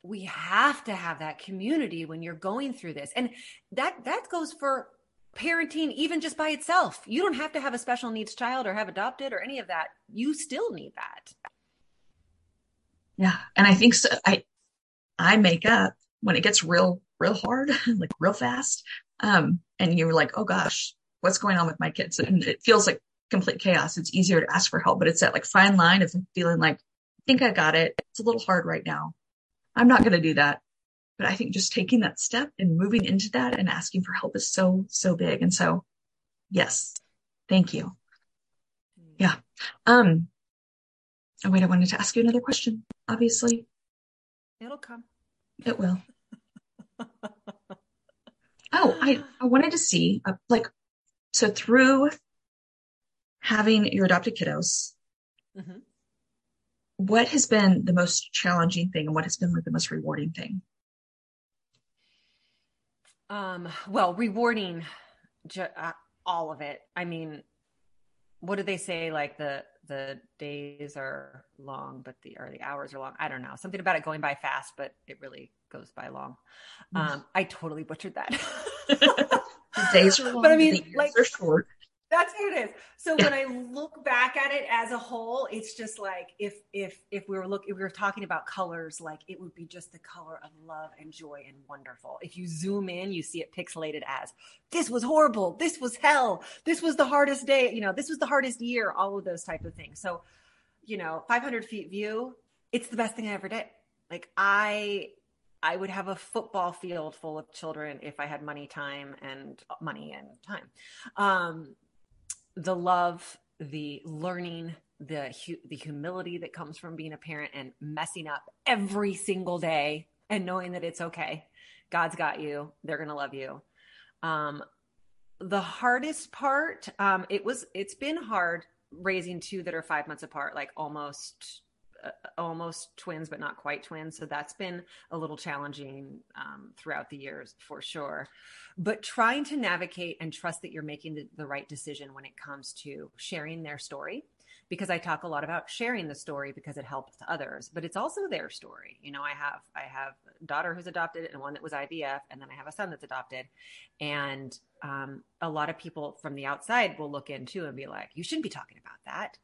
we 0.04 0.26
have 0.26 0.84
to 0.86 0.96
have 0.96 1.20
that 1.20 1.40
community 1.40 2.06
when 2.06 2.22
you're 2.22 2.34
going 2.34 2.74
through 2.74 2.94
this. 2.94 3.12
And 3.16 3.32
that 3.72 4.04
that 4.06 4.28
goes 4.32 4.54
for 4.54 4.88
parenting 5.36 5.92
even 5.94 6.22
just 6.22 6.38
by 6.38 6.50
itself. 6.50 7.02
You 7.06 7.22
don't 7.22 7.36
have 7.36 7.54
to 7.54 7.62
have 7.62 7.74
a 7.74 7.80
special 7.80 8.12
needs 8.12 8.36
child 8.36 8.68
or 8.68 8.74
have 8.74 8.90
adopted 8.90 9.34
or 9.34 9.42
any 9.42 9.60
of 9.60 9.68
that. 9.68 9.88
You 10.12 10.34
still 10.34 10.72
need 10.72 10.94
that. 10.96 11.34
Yeah, 13.18 13.38
and 13.56 13.68
I 13.68 13.74
think 13.74 13.94
so 13.94 14.10
I 14.26 14.44
I 15.18 15.38
make 15.38 15.66
up 15.66 15.94
when 16.22 16.36
it 16.36 16.44
gets 16.44 16.64
real 16.64 17.02
real 17.20 17.34
hard, 17.34 17.72
like 17.88 18.12
real 18.20 18.34
fast. 18.34 18.84
Um 19.20 19.60
and 19.80 19.98
you're 19.98 20.14
like, 20.14 20.38
"Oh 20.38 20.44
gosh, 20.44 20.96
what's 21.22 21.38
going 21.38 21.58
on 21.58 21.68
with 21.68 21.80
my 21.80 21.92
kids? 21.92 22.20
And 22.20 22.44
it 22.44 22.62
feels 22.62 22.86
like 22.86 23.00
complete 23.30 23.60
chaos. 23.60 23.98
It's 23.98 24.14
easier 24.14 24.42
to 24.42 24.54
ask 24.54 24.70
for 24.70 24.80
help, 24.80 25.00
but 25.00 25.08
it's 25.08 25.22
that 25.22 25.34
like 25.34 25.46
fine 25.46 25.78
line 25.78 26.02
of 26.02 26.14
feeling 26.36 26.60
like, 26.60 26.76
I 26.76 27.24
think 27.26 27.42
I 27.42 27.52
got 27.52 27.76
it. 27.76 27.96
It's 28.12 28.20
a 28.20 28.24
little 28.24 28.42
hard 28.42 28.66
right 28.66 28.86
now. 28.86 29.14
I'm 29.76 29.88
not 29.88 30.02
going 30.02 30.12
to 30.12 30.20
do 30.20 30.34
that. 30.36 30.62
But 31.18 31.28
I 31.28 31.36
think 31.36 31.54
just 31.54 31.72
taking 31.72 32.00
that 32.02 32.20
step 32.20 32.52
and 32.58 32.78
moving 32.78 33.06
into 33.06 33.30
that 33.32 33.58
and 33.58 33.70
asking 33.70 34.02
for 34.04 34.12
help 34.12 34.36
is 34.36 34.52
so, 34.52 34.86
so 34.90 35.16
big. 35.16 35.42
And 35.44 35.54
so, 35.54 35.86
yes, 36.50 36.96
thank 37.48 37.74
you. 37.74 37.96
Yeah. 39.18 39.36
Um, 39.86 40.30
oh 41.46 41.52
wait, 41.52 41.62
I 41.62 41.68
wanted 41.68 41.90
to 41.90 42.00
ask 42.00 42.16
you 42.16 42.24
another 42.24 42.42
question, 42.42 42.84
obviously. 43.08 43.68
It'll 44.60 44.78
come. 44.78 45.04
It 45.64 45.78
will. 45.78 46.00
oh, 48.74 48.98
I, 49.00 49.24
I 49.40 49.46
wanted 49.46 49.72
to 49.72 49.78
see, 49.78 50.24
uh, 50.26 50.34
like, 50.50 50.72
so 51.34 51.50
through 51.50 52.10
having 53.40 53.92
your 53.92 54.06
adopted 54.06 54.36
kiddos, 54.36 54.92
mm-hmm. 55.58 55.80
what 56.98 57.28
has 57.30 57.48
been 57.48 57.86
the 57.86 57.94
most 57.94 58.32
challenging 58.32 58.90
thing 58.90 59.08
and 59.08 59.16
what 59.16 59.24
has 59.24 59.38
been 59.38 59.54
like 59.54 59.64
the 59.64 59.72
most 59.72 59.92
rewarding 59.92 60.32
thing? 60.32 60.62
Um, 63.30 63.70
well, 63.90 64.14
rewarding 64.14 64.84
ju- 65.48 65.62
uh, 65.76 65.94
all 66.26 66.52
of 66.52 66.62
it. 66.62 66.82
I 66.96 67.06
mean, 67.06 67.44
what 68.42 68.58
do 68.58 68.64
they 68.64 68.78
say? 68.78 69.12
Like 69.12 69.38
the 69.38 69.64
the 69.88 70.20
days 70.38 70.96
are 70.98 71.46
long, 71.58 72.02
but 72.04 72.16
the 72.24 72.38
or 72.40 72.50
the 72.52 72.62
hours 72.62 72.94
are 72.94 73.00
long. 73.00 73.14
I 73.20 73.30
don't 73.30 73.42
know. 73.42 73.56
Something 73.56 73.80
about 73.80 73.96
it 73.96 74.04
going 74.04 74.22
by 74.22 74.36
fast, 74.36 74.74
but 74.78 74.94
it 75.08 75.20
really 75.22 75.52
goes 75.72 75.92
by 75.92 76.10
long. 76.10 76.36
Um, 76.94 77.24
I 77.34 77.44
totally 77.46 77.84
butchered 77.84 78.16
that. 78.16 78.30
The 78.88 79.90
days 79.94 80.20
are 80.20 80.34
long, 80.34 80.42
but 80.42 80.52
I 80.52 80.58
mean, 80.58 80.94
like, 80.96 81.12
are 81.18 81.24
short. 81.24 81.68
That's 82.12 82.34
what 82.34 82.54
it 82.54 82.70
is. 82.70 82.76
So 82.98 83.16
when 83.16 83.34
I 83.34 83.46
look 83.72 84.04
back 84.04 84.36
at 84.36 84.52
it 84.52 84.66
as 84.70 84.92
a 84.92 84.98
whole, 84.98 85.48
it's 85.50 85.76
just 85.76 85.98
like 85.98 86.32
if 86.38 86.56
if 86.74 87.00
if 87.10 87.28
we 87.30 87.38
were 87.38 87.48
look 87.48 87.64
if 87.68 87.78
we 87.78 87.82
were 87.82 87.90
talking 87.90 88.26
about 88.26 88.46
colors, 88.46 89.00
like 89.00 89.22
it 89.30 89.40
would 89.40 89.56
be 89.56 89.66
just 89.66 89.94
the 89.94 90.00
color 90.00 90.40
of 90.44 90.50
love 90.66 90.92
and 91.00 91.12
joy 91.12 91.44
and 91.48 91.56
wonderful. 91.70 92.20
If 92.22 92.38
you 92.38 92.48
zoom 92.48 92.90
in, 92.90 93.14
you 93.14 93.24
see 93.24 93.42
it 93.42 93.54
pixelated 93.56 94.02
as 94.06 94.34
this 94.72 94.90
was 94.90 95.04
horrible, 95.04 95.56
this 95.58 95.80
was 95.80 95.96
hell, 95.96 96.44
this 96.66 96.82
was 96.82 96.98
the 96.98 97.06
hardest 97.06 97.48
day, 97.48 97.74
you 97.74 97.82
know, 97.82 97.94
this 97.94 98.10
was 98.10 98.20
the 98.20 98.28
hardest 98.28 98.60
year, 98.62 98.92
all 98.92 99.18
of 99.18 99.24
those 99.24 99.44
type 99.44 99.64
of 99.64 99.74
things. 99.74 100.00
So, 100.02 100.22
you 100.84 100.98
know, 100.98 101.24
500 101.30 101.64
feet 101.64 101.90
view, 101.90 102.36
it's 102.74 102.90
the 102.90 102.98
best 102.98 103.16
thing 103.16 103.30
I 103.30 103.34
ever 103.34 103.48
did. 103.48 103.66
Like 104.10 104.28
I 104.36 105.12
I 105.64 105.78
would 105.78 105.90
have 105.90 106.10
a 106.10 106.16
football 106.16 106.74
field 106.74 107.16
full 107.16 107.38
of 107.38 107.54
children 107.54 108.00
if 108.02 108.20
I 108.20 108.26
had 108.26 108.42
money, 108.42 108.68
time, 108.68 109.16
and 109.22 109.62
money 109.80 110.14
and 110.18 110.28
time. 110.46 110.70
Um, 111.18 111.76
the 112.56 112.76
love, 112.76 113.38
the 113.60 114.02
learning, 114.06 114.76
the 115.00 115.34
the 115.68 115.76
humility 115.76 116.40
that 116.40 116.54
comes 116.54 116.78
from 116.78 116.96
being 116.96 117.14
a 117.14 117.18
parent 117.18 117.52
and 117.54 117.72
messing 117.82 118.28
up 118.28 118.44
every 118.66 119.14
single 119.14 119.58
day 119.58 120.08
and 120.30 120.46
knowing 120.46 120.74
that 120.74 120.84
it's 120.84 121.02
okay. 121.02 121.46
God's 121.92 122.16
got 122.16 122.40
you. 122.40 122.72
They're 122.84 122.98
gonna 122.98 123.16
love 123.16 123.34
you. 123.34 123.62
Um, 124.24 124.64
the 125.40 125.62
hardest 125.62 126.32
part, 126.32 126.88
um, 127.00 127.26
it 127.30 127.44
was. 127.44 127.66
It's 127.74 127.96
been 127.96 128.18
hard 128.18 128.64
raising 128.92 129.40
two 129.40 129.64
that 129.64 129.74
are 129.74 129.82
five 129.82 130.08
months 130.08 130.24
apart, 130.24 130.56
like 130.56 130.70
almost 130.78 131.62
almost 132.38 132.96
twins, 132.98 133.30
but 133.30 133.40
not 133.40 133.58
quite 133.58 133.84
twins. 133.84 134.18
So 134.18 134.26
that's 134.26 134.54
been 134.54 134.84
a 135.12 135.18
little 135.18 135.38
challenging 135.38 136.20
um, 136.36 136.72
throughout 136.78 137.10
the 137.10 137.18
years 137.18 137.56
for 137.60 137.82
sure. 137.82 138.28
But 138.78 139.04
trying 139.04 139.44
to 139.46 139.58
navigate 139.58 140.18
and 140.22 140.32
trust 140.32 140.62
that 140.62 140.72
you're 140.72 140.84
making 140.84 141.16
the, 141.16 141.28
the 141.36 141.48
right 141.48 141.68
decision 141.68 142.14
when 142.14 142.26
it 142.26 142.38
comes 142.38 142.74
to 142.84 143.12
sharing 143.18 143.64
their 143.64 143.78
story 143.78 144.24
because 144.72 144.90
I 144.90 144.98
talk 144.98 145.24
a 145.24 145.28
lot 145.28 145.44
about 145.44 145.70
sharing 145.70 146.08
the 146.08 146.16
story 146.16 146.54
because 146.54 146.78
it 146.78 146.86
helps 146.86 147.18
others, 147.28 147.70
but 147.74 147.84
it's 147.84 147.98
also 147.98 148.22
their 148.30 148.50
story. 148.50 148.98
You 149.04 149.12
know, 149.12 149.22
I 149.22 149.32
have 149.32 149.60
I 149.76 149.82
have 149.82 150.14
a 150.42 150.46
daughter 150.46 150.74
who's 150.74 150.88
adopted 150.88 151.30
and 151.30 151.42
one 151.42 151.54
that 151.54 151.62
was 151.62 151.74
IVF, 151.74 152.22
and 152.32 152.42
then 152.42 152.48
I 152.50 152.56
have 152.56 152.68
a 152.68 152.72
son 152.72 152.90
that's 152.90 153.04
adopted, 153.04 153.48
and 154.00 154.58
um, 154.82 155.24
a 155.42 155.50
lot 155.50 155.70
of 155.70 155.78
people 155.78 156.18
from 156.22 156.36
the 156.36 156.46
outside 156.46 156.98
will 156.98 157.12
look 157.12 157.30
in 157.30 157.46
too 157.46 157.66
and 157.66 157.76
be 157.76 157.86
like, 157.86 158.12
"You 158.14 158.24
shouldn't 158.24 158.44
be 158.44 158.50
talking 158.50 158.78
about 158.78 158.98
that." 159.06 159.38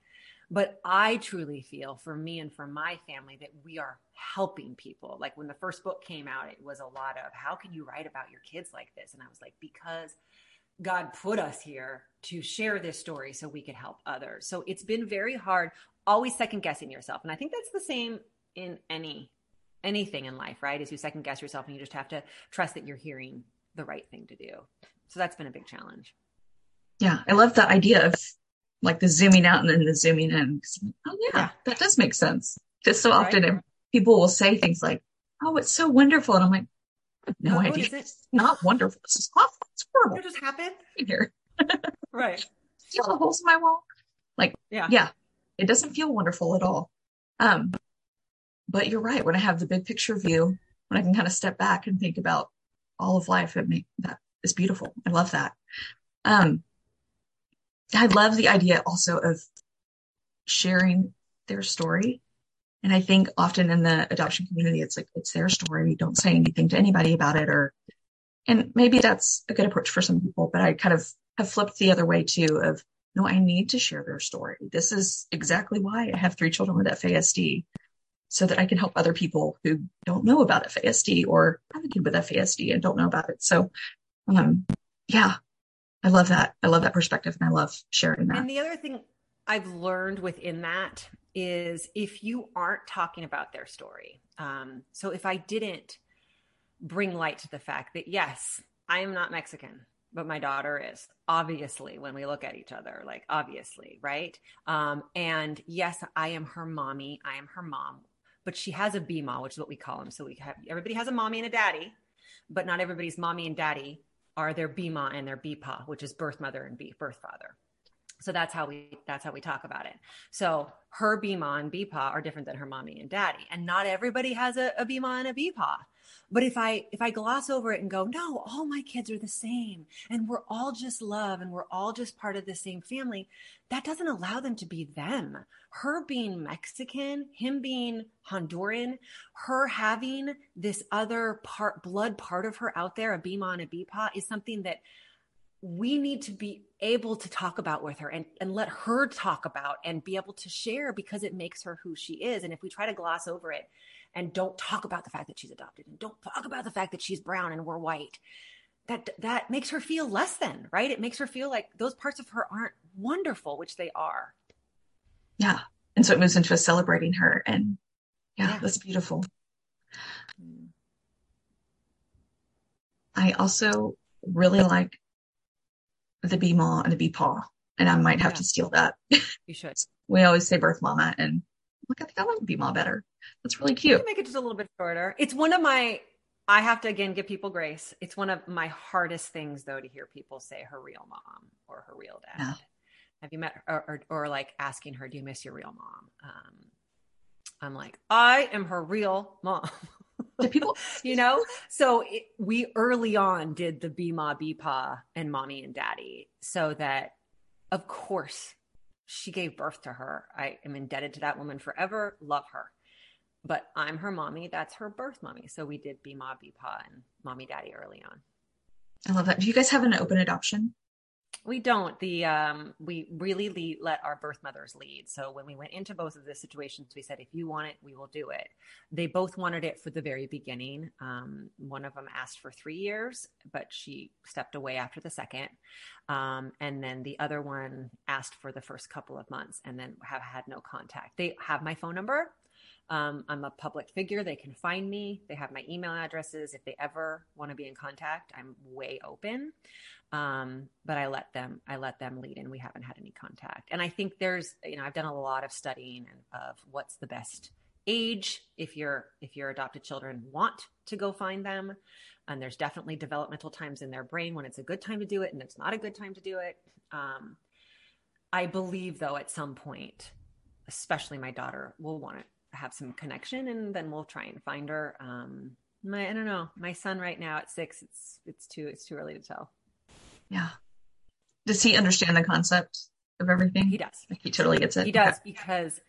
But 0.49 0.79
I 0.85 1.17
truly 1.17 1.61
feel 1.61 1.95
for 1.95 2.15
me 2.15 2.39
and 2.39 2.53
for 2.53 2.67
my 2.67 2.99
family 3.07 3.37
that 3.41 3.51
we 3.65 3.79
are 3.79 3.99
helping 4.13 4.75
people. 4.75 5.17
Like 5.19 5.35
when 5.35 5.47
the 5.47 5.53
first 5.53 5.83
book 5.83 6.03
came 6.03 6.27
out, 6.27 6.49
it 6.49 6.63
was 6.63 6.79
a 6.79 6.85
lot 6.85 7.17
of 7.17 7.33
how 7.33 7.55
can 7.55 7.73
you 7.73 7.85
write 7.85 8.07
about 8.07 8.31
your 8.31 8.41
kids 8.49 8.69
like 8.73 8.87
this? 8.95 9.13
And 9.13 9.21
I 9.21 9.27
was 9.29 9.41
like, 9.41 9.53
because 9.59 10.11
God 10.81 11.09
put 11.21 11.39
us 11.39 11.61
here 11.61 12.03
to 12.23 12.41
share 12.41 12.79
this 12.79 12.99
story 12.99 13.33
so 13.33 13.47
we 13.47 13.61
could 13.61 13.75
help 13.75 13.97
others. 14.05 14.47
So 14.47 14.63
it's 14.67 14.83
been 14.83 15.07
very 15.07 15.35
hard, 15.35 15.71
always 16.05 16.37
second 16.37 16.61
guessing 16.61 16.91
yourself. 16.91 17.23
And 17.23 17.31
I 17.31 17.35
think 17.35 17.51
that's 17.51 17.71
the 17.71 17.93
same 17.93 18.19
in 18.55 18.79
any 18.89 19.31
anything 19.83 20.25
in 20.25 20.37
life, 20.37 20.61
right? 20.61 20.81
Is 20.81 20.91
you 20.91 20.97
second 20.97 21.23
guess 21.23 21.41
yourself 21.41 21.67
and 21.67 21.75
you 21.75 21.79
just 21.79 21.93
have 21.93 22.07
to 22.09 22.23
trust 22.51 22.73
that 22.73 22.85
you're 22.85 22.97
hearing 22.97 23.43
the 23.75 23.85
right 23.85 24.09
thing 24.09 24.25
to 24.27 24.35
do. 24.35 24.49
So 25.09 25.19
that's 25.19 25.35
been 25.35 25.47
a 25.47 25.51
big 25.51 25.65
challenge. 25.65 26.13
Yeah. 26.99 27.19
I 27.27 27.33
love 27.33 27.53
the 27.53 27.67
idea 27.67 28.05
of 28.05 28.15
like 28.81 28.99
the 28.99 29.07
zooming 29.07 29.45
out 29.45 29.61
and 29.61 29.69
then 29.69 29.85
the 29.85 29.95
zooming 29.95 30.31
in. 30.31 30.61
Oh 31.07 31.17
yeah, 31.19 31.39
yeah. 31.39 31.49
that 31.65 31.79
does 31.79 31.97
make 31.97 32.13
sense. 32.13 32.57
Just 32.83 33.01
so 33.01 33.11
often 33.11 33.43
right. 33.43 33.61
people 33.91 34.19
will 34.19 34.27
say 34.27 34.57
things 34.57 34.81
like, 34.81 35.01
Oh, 35.43 35.57
it's 35.57 35.71
so 35.71 35.87
wonderful. 35.87 36.35
And 36.35 36.43
I'm 36.43 36.51
like, 36.51 36.65
no 37.39 37.57
oh, 37.57 37.59
idea. 37.59 37.85
It? 37.85 37.93
It's 37.93 38.27
not 38.31 38.63
wonderful. 38.63 38.99
This 39.03 39.17
is 39.17 39.29
awful. 39.35 39.67
It's 39.73 39.85
horrible. 39.93 40.17
It 40.17 40.23
just 40.23 40.39
happened 40.39 40.75
here. 40.95 41.31
right. 42.11 42.43
See 42.77 42.99
all 42.99 43.09
the 43.09 43.17
holes 43.17 43.41
in 43.41 43.45
my 43.45 43.57
wall? 43.57 43.83
Like, 44.37 44.55
yeah, 44.69 44.87
yeah. 44.89 45.09
It 45.57 45.67
doesn't 45.67 45.93
feel 45.93 46.13
wonderful 46.13 46.55
at 46.55 46.63
all. 46.63 46.89
Um, 47.39 47.71
but 48.69 48.87
you're 48.87 49.01
right. 49.01 49.23
When 49.23 49.35
I 49.35 49.39
have 49.39 49.59
the 49.59 49.65
big 49.65 49.85
picture 49.85 50.17
view, 50.17 50.57
when 50.87 50.99
I 50.99 51.01
can 51.01 51.13
kind 51.13 51.27
of 51.27 51.33
step 51.33 51.57
back 51.57 51.87
and 51.87 51.99
think 51.99 52.17
about 52.17 52.49
all 52.99 53.17
of 53.17 53.27
life, 53.27 53.57
it 53.57 53.67
make 53.67 53.85
that 53.99 54.19
is 54.43 54.53
beautiful. 54.53 54.93
I 55.05 55.09
love 55.09 55.31
that. 55.31 55.53
Um, 56.25 56.63
I 57.93 58.07
love 58.07 58.35
the 58.35 58.49
idea 58.49 58.81
also 58.85 59.17
of 59.17 59.41
sharing 60.45 61.13
their 61.47 61.61
story. 61.61 62.21
And 62.83 62.93
I 62.93 63.01
think 63.01 63.29
often 63.37 63.69
in 63.69 63.83
the 63.83 64.07
adoption 64.11 64.45
community, 64.47 64.81
it's 64.81 64.97
like, 64.97 65.07
it's 65.15 65.31
their 65.31 65.49
story. 65.49 65.95
Don't 65.95 66.17
say 66.17 66.31
anything 66.31 66.69
to 66.69 66.77
anybody 66.77 67.13
about 67.13 67.35
it. 67.35 67.49
Or, 67.49 67.73
and 68.47 68.71
maybe 68.75 68.99
that's 68.99 69.43
a 69.49 69.53
good 69.53 69.65
approach 69.65 69.89
for 69.89 70.01
some 70.01 70.21
people, 70.21 70.49
but 70.51 70.61
I 70.61 70.73
kind 70.73 70.93
of 70.93 71.05
have 71.37 71.49
flipped 71.49 71.77
the 71.77 71.91
other 71.91 72.05
way 72.05 72.23
too 72.23 72.61
of, 72.63 72.83
no, 73.15 73.27
I 73.27 73.39
need 73.39 73.69
to 73.69 73.79
share 73.79 74.03
their 74.05 74.19
story. 74.19 74.57
This 74.71 74.91
is 74.91 75.27
exactly 75.31 75.79
why 75.79 76.11
I 76.13 76.17
have 76.17 76.35
three 76.35 76.51
children 76.51 76.77
with 76.77 76.87
FASD 76.87 77.65
so 78.29 78.45
that 78.45 78.59
I 78.59 78.65
can 78.65 78.77
help 78.77 78.93
other 78.95 79.13
people 79.13 79.57
who 79.63 79.81
don't 80.05 80.25
know 80.25 80.41
about 80.41 80.67
FASD 80.69 81.25
or 81.27 81.59
have 81.73 81.83
a 81.83 81.87
kid 81.87 82.05
with 82.05 82.13
FASD 82.13 82.73
and 82.73 82.81
don't 82.81 82.97
know 82.97 83.07
about 83.07 83.29
it. 83.29 83.41
So, 83.41 83.71
um, 84.27 84.65
yeah, 85.07 85.35
I 86.03 86.09
love 86.09 86.29
that. 86.29 86.55
I 86.61 86.67
love 86.67 86.83
that 86.83 86.93
perspective 86.93 87.37
and 87.39 87.49
I 87.49 87.51
love 87.51 87.75
sharing 87.89 88.27
that. 88.27 88.37
And 88.37 88.49
the 88.49 88.59
other 88.59 88.77
thing 88.77 89.01
I've 89.45 89.67
learned 89.67 90.19
within 90.19 90.61
that 90.61 91.09
is 91.33 91.89
if 91.95 92.23
you 92.23 92.49
aren't 92.55 92.87
talking 92.87 93.23
about 93.23 93.51
their 93.51 93.65
story. 93.65 94.21
Um, 94.37 94.83
so 94.91 95.09
if 95.09 95.25
I 95.25 95.37
didn't 95.37 95.97
bring 96.79 97.13
light 97.13 97.39
to 97.39 97.49
the 97.49 97.59
fact 97.59 97.93
that 97.95 98.07
yes, 98.07 98.61
I 98.87 98.99
am 98.99 99.13
not 99.13 99.31
Mexican, 99.31 99.81
but 100.13 100.27
my 100.27 100.39
daughter 100.39 100.81
is 100.91 101.07
obviously 101.27 101.97
when 101.97 102.13
we 102.13 102.25
look 102.25 102.43
at 102.43 102.55
each 102.55 102.71
other, 102.71 103.03
like 103.05 103.23
obviously, 103.29 103.99
right? 104.01 104.37
Um, 104.65 105.03
and 105.15 105.59
yes, 105.65 106.03
I 106.15 106.29
am 106.29 106.45
her 106.45 106.65
mommy. 106.65 107.19
I 107.25 107.37
am 107.37 107.47
her 107.55 107.63
mom 107.63 108.01
but 108.47 108.55
she 108.55 108.71
has 108.71 108.95
a 108.95 109.01
BMA, 109.01 109.41
which 109.41 109.55
is 109.55 109.59
what 109.59 109.67
we 109.67 109.75
call 109.75 109.99
them. 109.99 110.09
So 110.09 110.23
we 110.23 110.35
have 110.35 110.55
everybody 110.69 110.93
has 110.93 111.09
a 111.09 111.11
mommy 111.11 111.39
and 111.39 111.47
a 111.47 111.49
daddy, 111.49 111.91
but 112.49 112.65
not 112.65 112.79
everybody's 112.79 113.17
mommy 113.17 113.45
and 113.45 113.57
daddy 113.57 114.05
are 114.37 114.53
their 114.53 114.69
BMA 114.69 115.15
and 115.15 115.27
their 115.27 115.37
BPA, 115.37 115.87
which 115.87 116.03
is 116.03 116.13
birth 116.13 116.39
mother 116.39 116.63
and 116.63 116.77
birth 116.97 117.17
father. 117.21 117.57
So 118.21 118.31
that's 118.31 118.53
how 118.53 118.65
we 118.65 118.97
that's 119.05 119.23
how 119.23 119.31
we 119.31 119.41
talk 119.41 119.63
about 119.63 119.85
it. 119.85 119.95
So 120.31 120.71
her 120.89 121.19
BMA 121.21 121.59
and 121.59 121.71
BPA 121.71 122.13
are 122.13 122.21
different 122.21 122.47
than 122.47 122.55
her 122.55 122.65
mommy 122.65 122.99
and 122.99 123.09
daddy, 123.09 123.45
and 123.51 123.65
not 123.65 123.85
everybody 123.85 124.33
has 124.33 124.57
a, 124.57 124.71
a 124.77 124.85
BMA 124.85 125.19
and 125.19 125.27
a 125.27 125.33
BPA. 125.33 125.75
But 126.31 126.43
if 126.43 126.57
I 126.57 126.85
if 126.91 127.01
I 127.01 127.09
gloss 127.09 127.49
over 127.49 127.71
it 127.71 127.81
and 127.81 127.89
go, 127.89 128.05
no, 128.05 128.43
all 128.45 128.65
my 128.65 128.81
kids 128.81 129.09
are 129.09 129.17
the 129.17 129.27
same 129.27 129.85
and 130.09 130.27
we're 130.27 130.43
all 130.47 130.71
just 130.71 131.01
love 131.01 131.41
and 131.41 131.51
we're 131.51 131.67
all 131.71 131.93
just 131.93 132.17
part 132.17 132.35
of 132.35 132.45
the 132.45 132.55
same 132.55 132.81
family, 132.81 133.29
that 133.69 133.83
doesn't 133.83 134.07
allow 134.07 134.39
them 134.39 134.55
to 134.57 134.65
be 134.65 134.89
them. 134.95 135.37
Her 135.69 136.05
being 136.05 136.43
Mexican, 136.43 137.27
him 137.33 137.61
being 137.61 138.05
Honduran, 138.29 138.97
her 139.45 139.67
having 139.67 140.35
this 140.55 140.83
other 140.91 141.39
part 141.43 141.83
blood 141.83 142.17
part 142.17 142.45
of 142.45 142.57
her 142.57 142.77
out 142.77 142.95
there, 142.95 143.13
a 143.13 143.21
and 143.23 143.61
a 143.61 143.65
BPA, 143.65 144.09
is 144.15 144.27
something 144.27 144.63
that 144.63 144.81
we 145.61 145.97
need 145.97 146.21
to 146.23 146.31
be 146.31 146.63
able 146.79 147.15
to 147.15 147.29
talk 147.29 147.57
about 147.57 147.83
with 147.83 147.99
her 147.99 148.09
and, 148.09 148.25
and 148.39 148.53
let 148.53 148.69
her 148.69 149.07
talk 149.07 149.45
about 149.45 149.77
and 149.83 150.03
be 150.03 150.15
able 150.15 150.33
to 150.33 150.49
share 150.49 150.93
because 150.93 151.23
it 151.23 151.33
makes 151.33 151.63
her 151.63 151.79
who 151.83 151.95
she 151.95 152.13
is. 152.15 152.43
And 152.43 152.53
if 152.53 152.61
we 152.61 152.69
try 152.69 152.85
to 152.85 152.93
gloss 152.93 153.27
over 153.27 153.51
it 153.51 153.67
and 154.13 154.33
don't 154.33 154.57
talk 154.57 154.85
about 154.85 155.03
the 155.03 155.09
fact 155.09 155.27
that 155.27 155.39
she's 155.39 155.51
adopted 155.51 155.87
and 155.87 155.99
don't 155.99 156.15
talk 156.21 156.45
about 156.45 156.63
the 156.63 156.71
fact 156.71 156.91
that 156.91 157.01
she's 157.01 157.19
brown 157.19 157.51
and 157.51 157.65
we're 157.65 157.77
white 157.77 158.19
that 158.87 159.09
that 159.19 159.49
makes 159.49 159.69
her 159.69 159.79
feel 159.79 160.09
less 160.09 160.37
than 160.37 160.67
right 160.71 160.91
it 160.91 160.99
makes 160.99 161.17
her 161.17 161.27
feel 161.27 161.49
like 161.49 161.67
those 161.77 161.93
parts 161.93 162.19
of 162.19 162.27
her 162.29 162.47
aren't 162.51 162.73
wonderful 162.97 163.57
which 163.57 163.75
they 163.75 163.91
are 163.95 164.33
yeah 165.37 165.59
and 165.95 166.05
so 166.05 166.13
it 166.13 166.19
moves 166.19 166.35
into 166.35 166.53
a 166.53 166.57
celebrating 166.57 167.13
her 167.13 167.43
and 167.45 167.77
yeah, 168.37 168.53
yeah. 168.53 168.59
that's 168.59 168.77
beautiful 168.77 169.23
mm. 170.41 170.67
i 173.15 173.33
also 173.33 173.95
really 174.23 174.61
like 174.63 174.99
the 176.23 176.37
b 176.37 176.53
ma 176.53 176.81
and 176.81 176.91
the 176.91 176.97
b 176.97 177.09
paw 177.09 177.41
and 177.77 177.89
i 177.89 177.95
might 177.97 178.21
have 178.21 178.33
yeah. 178.33 178.37
to 178.37 178.43
steal 178.43 178.69
that 178.69 178.95
you 179.09 179.53
should 179.53 179.73
we 180.07 180.23
always 180.23 180.47
say 180.47 180.57
birth 180.57 180.81
mama 180.81 181.13
and 181.17 181.41
look 181.89 182.01
i 182.01 182.05
think 182.05 182.19
i 182.19 182.23
like 182.23 182.45
b 182.45 182.55
ma 182.55 182.71
better 182.71 183.03
that's 183.43 183.59
really 183.59 183.75
cute. 183.75 184.03
Make 184.05 184.17
it 184.17 184.25
just 184.25 184.35
a 184.35 184.39
little 184.39 184.57
bit 184.57 184.67
shorter. 184.79 185.15
It's 185.17 185.33
one 185.33 185.53
of 185.53 185.61
my. 185.61 186.01
I 186.49 186.61
have 186.61 186.81
to 186.81 186.87
again 186.87 187.13
give 187.13 187.27
people 187.27 187.49
grace. 187.49 187.93
It's 187.99 188.15
one 188.15 188.29
of 188.29 188.47
my 188.47 188.67
hardest 188.67 189.29
things 189.29 189.63
though 189.63 189.79
to 189.79 189.87
hear 189.87 190.07
people 190.13 190.39
say 190.39 190.65
her 190.69 190.79
real 190.79 191.05
mom 191.09 191.49
or 191.67 191.83
her 191.87 191.93
real 191.95 192.21
dad. 192.21 192.45
Yeah. 192.45 192.53
Have 193.21 193.33
you 193.33 193.39
met 193.39 193.53
her, 193.53 193.63
or, 193.67 193.83
or, 193.87 194.01
or, 194.09 194.29
like 194.29 194.53
asking 194.59 194.95
her, 194.95 195.07
"Do 195.07 195.17
you 195.17 195.23
miss 195.23 195.43
your 195.43 195.53
real 195.53 195.73
mom?" 195.77 196.11
Um, 196.23 196.53
I'm 197.61 197.73
like, 197.73 197.97
I 198.09 198.49
am 198.53 198.65
her 198.65 198.83
real 198.83 199.37
mom. 199.43 199.69
Do 200.41 200.47
people, 200.49 200.77
you 201.03 201.15
know? 201.15 201.43
So 201.69 202.03
it, 202.07 202.23
we 202.37 202.67
early 202.75 203.15
on 203.15 203.53
did 203.53 203.81
the 203.81 203.89
Bima, 203.89 204.39
Bipa, 204.39 204.99
and 205.15 205.31
mommy 205.31 205.63
and 205.63 205.73
daddy, 205.73 206.29
so 206.41 206.73
that, 206.75 207.13
of 207.71 207.87
course, 207.87 208.53
she 209.05 209.31
gave 209.31 209.57
birth 209.57 209.81
to 209.83 209.93
her. 209.93 210.25
I 210.35 210.59
am 210.65 210.75
indebted 210.75 211.15
to 211.15 211.19
that 211.21 211.37
woman 211.37 211.59
forever. 211.59 212.17
Love 212.21 212.43
her 212.51 212.71
but 213.47 213.67
I'm 213.75 213.97
her 213.97 214.11
mommy. 214.11 214.49
That's 214.51 214.75
her 214.75 214.89
birth 214.89 215.19
mommy. 215.23 215.47
So 215.47 215.65
we 215.65 215.77
did 215.77 216.03
be 216.03 216.13
ma, 216.13 216.33
be 216.39 216.53
pa, 216.59 216.81
and 216.85 217.01
mommy, 217.23 217.45
daddy 217.45 217.73
early 217.73 218.03
on. 218.03 218.19
I 219.07 219.13
love 219.13 219.25
that. 219.27 219.39
Do 219.39 219.47
you 219.47 219.53
guys 219.53 219.69
have 219.69 219.83
an 219.83 219.93
open 219.93 220.17
adoption? 220.17 220.73
We 221.45 221.59
don't. 221.59 221.97
The 221.99 222.25
um, 222.25 222.73
we 222.79 223.07
really 223.17 223.49
lead, 223.49 223.77
let 223.81 223.99
our 224.03 224.17
birth 224.21 224.39
mothers 224.43 224.75
lead. 224.75 225.05
So 225.07 225.31
when 225.31 225.45
we 225.45 225.55
went 225.55 225.71
into 225.71 225.95
both 225.95 226.15
of 226.15 226.25
the 226.25 226.35
situations, 226.35 226.93
we 226.95 227.01
said, 227.01 227.19
if 227.19 227.29
you 227.31 227.47
want 227.47 227.67
it, 227.67 227.75
we 227.81 227.95
will 227.95 228.09
do 228.11 228.29
it. 228.29 228.47
They 228.91 229.07
both 229.07 229.37
wanted 229.37 229.63
it 229.63 229.79
for 229.81 229.89
the 229.89 230.01
very 230.01 230.27
beginning. 230.27 230.89
Um, 231.01 231.49
one 231.57 231.85
of 231.85 231.93
them 231.93 232.07
asked 232.15 232.39
for 232.39 232.51
three 232.51 232.75
years, 232.75 233.27
but 233.51 233.67
she 233.69 234.11
stepped 234.25 234.55
away 234.55 234.77
after 234.77 234.99
the 234.99 235.09
second. 235.09 235.49
Um, 236.09 236.51
and 236.59 236.83
then 236.83 237.03
the 237.03 237.19
other 237.19 237.41
one 237.41 237.89
asked 238.07 238.35
for 238.41 238.51
the 238.51 238.61
first 238.61 238.89
couple 238.89 239.17
of 239.17 239.29
months, 239.29 239.61
and 239.65 239.79
then 239.79 239.97
have 240.03 240.21
had 240.21 240.43
no 240.47 240.61
contact. 240.61 241.17
They 241.17 241.35
have 241.45 241.63
my 241.63 241.75
phone 241.75 241.95
number. 241.95 242.31
Um, 242.89 243.25
I'm 243.27 243.43
a 243.43 243.49
public 243.51 243.89
figure. 243.89 244.23
They 244.23 244.35
can 244.35 244.53
find 244.53 244.89
me. 244.89 245.21
They 245.27 245.35
have 245.35 245.51
my 245.51 245.65
email 245.69 245.91
addresses. 245.91 246.53
If 246.53 246.63
they 246.63 246.75
ever 246.79 247.25
want 247.35 247.51
to 247.51 247.55
be 247.55 247.67
in 247.67 247.75
contact, 247.75 248.31
I'm 248.37 248.55
way 248.65 248.99
open. 249.05 249.51
Um, 250.13 250.69
but 250.85 250.97
I 250.97 251.07
let 251.07 251.33
them, 251.33 251.59
I 251.67 251.75
let 251.75 251.99
them 251.99 252.21
lead 252.21 252.37
and 252.37 252.49
we 252.49 252.59
haven't 252.59 252.83
had 252.83 252.95
any 252.97 253.11
contact. 253.11 253.69
And 253.71 253.81
I 253.81 253.89
think 253.89 254.13
there's, 254.19 254.55
you 254.63 254.77
know, 254.77 254.83
I've 254.83 254.93
done 254.93 255.05
a 255.05 255.13
lot 255.13 255.43
of 255.43 255.51
studying 255.51 256.05
of 256.33 256.55
what's 256.71 256.95
the 256.95 257.07
best 257.07 257.51
age 257.87 258.43
if 258.57 258.75
your 258.75 259.05
if 259.21 259.35
your 259.35 259.49
adopted 259.49 259.83
children 259.83 260.21
want 260.31 260.67
to 260.85 260.95
go 260.95 261.11
find 261.11 261.45
them 261.45 261.73
and 262.27 262.41
there's 262.41 262.57
definitely 262.57 262.97
developmental 262.97 263.49
times 263.49 263.81
in 263.81 263.89
their 263.89 264.03
brain 264.03 264.35
when 264.35 264.45
it's 264.45 264.57
a 264.57 264.63
good 264.63 264.81
time 264.81 264.99
to 264.99 265.05
do 265.05 265.21
it 265.21 265.33
and 265.33 265.41
it's 265.41 265.57
not 265.57 265.73
a 265.73 265.77
good 265.77 265.95
time 265.95 266.13
to 266.13 266.21
do 266.21 266.37
it 266.39 266.57
um, 266.91 267.37
i 268.33 268.45
believe 268.45 268.99
though 268.99 269.15
at 269.15 269.31
some 269.31 269.55
point 269.55 270.11
especially 270.67 271.17
my 271.17 271.31
daughter 271.31 271.73
will 271.79 271.99
want 271.99 272.17
it 272.17 272.25
have 272.57 272.73
some 272.73 272.93
connection 272.93 273.47
and 273.47 273.73
then 273.73 273.91
we'll 273.91 274.05
try 274.05 274.25
and 274.25 274.41
find 274.43 274.69
her. 274.69 274.95
Um, 274.99 275.51
my, 275.83 276.09
I 276.09 276.13
don't 276.13 276.25
know, 276.25 276.49
my 276.57 276.73
son 276.73 276.99
right 276.99 277.19
now 277.19 277.37
at 277.37 277.49
six, 277.51 277.81
it's, 277.81 278.19
it's 278.25 278.47
too, 278.47 278.67
it's 278.67 278.85
too 278.85 278.95
early 278.95 279.13
to 279.13 279.21
tell. 279.21 279.51
Yeah. 280.29 280.49
Does 281.45 281.63
he 281.63 281.77
understand 281.77 282.17
the 282.17 282.23
concept 282.23 282.79
of 283.19 283.29
everything? 283.29 283.67
He 283.67 283.77
does. 283.77 284.05
He 284.19 284.31
totally 284.31 284.57
gets 284.57 284.75
it. 284.77 284.85
He 284.85 284.91
does 284.91 285.15
okay. 285.15 285.21
because, 285.23 285.79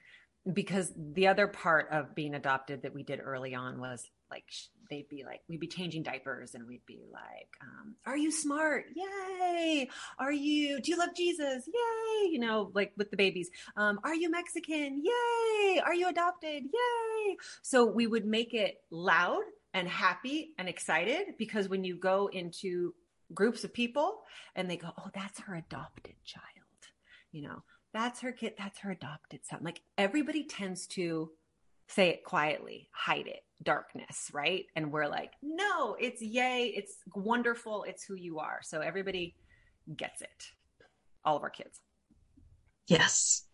because 0.50 0.92
the 0.96 1.26
other 1.26 1.48
part 1.48 1.88
of 1.90 2.14
being 2.14 2.35
adopted 2.35 2.83
that 2.83 2.94
we 2.94 3.02
did 3.02 3.20
early 3.20 3.54
on 3.54 3.81
was 3.81 4.04
like 4.31 4.44
they'd 4.88 5.09
be 5.09 5.24
like, 5.24 5.40
we'd 5.48 5.61
be 5.61 5.66
changing 5.66 6.03
diapers 6.03 6.55
and 6.55 6.66
we'd 6.66 6.87
be 6.87 7.01
like, 7.12 7.48
um, 7.62 7.94
are 8.07 8.16
you 8.16 8.31
smart? 8.31 8.87
Yay. 8.94 9.88
Are 10.18 10.33
you, 10.33 10.81
do 10.81 10.90
you 10.90 10.98
love 10.98 11.14
Jesus? 11.16 11.66
Yay. 11.66 12.31
You 12.31 12.38
know, 12.38 12.70
like 12.74 12.92
with 12.96 13.11
the 13.11 13.16
babies. 13.16 13.51
Um, 13.77 14.01
are 14.05 14.14
you 14.14 14.31
Mexican? 14.31 15.03
Yay. 15.05 15.81
Are 15.85 15.94
you 15.94 16.09
adopted? 16.09 16.64
Yay. 16.64 17.37
So 17.62 17.85
we 17.85 18.07
would 18.07 18.27
make 18.27 18.55
it 18.55 18.83
loud 18.90 19.42
and 19.74 19.88
happy 19.88 20.51
and 20.59 20.68
excited 20.68 21.35
because 21.38 21.68
when 21.68 21.85
you 21.85 21.96
go 21.96 22.29
into 22.33 22.94
groups 23.35 23.64
of 23.64 23.72
people 23.72 24.20
and 24.55 24.70
they 24.70 24.77
go, 24.77 24.88
oh, 24.98 25.11
that's 25.14 25.40
her 25.40 25.55
adopted 25.55 26.14
child, 26.24 26.44
you 27.33 27.42
know, 27.42 27.62
that's 27.92 28.20
her 28.20 28.33
kid, 28.33 28.55
that's 28.59 28.79
her 28.81 28.90
adopted 28.90 29.40
son. 29.44 29.61
Like 29.62 29.83
everybody 29.96 30.44
tends 30.44 30.87
to 30.88 31.31
say 31.88 32.11
it 32.11 32.24
quietly, 32.24 32.88
hide 32.92 33.27
it, 33.27 33.42
darkness, 33.62 34.31
right? 34.33 34.66
And 34.77 34.92
we're 34.92 35.09
like, 35.09 35.33
no, 35.42 35.96
it's 35.98 36.22
yay, 36.22 36.72
it's 36.77 36.94
wonderful, 37.14 37.85
it's 37.85 38.05
who 38.05 38.14
you 38.14 38.38
are. 38.38 38.61
So 38.62 38.81
everybody 38.81 39.35
gets 39.94 40.22
it. 40.22 40.44
All 41.24 41.37
of 41.37 41.42
our 41.42 41.51
kids. 41.51 41.81
Yes. 42.87 43.44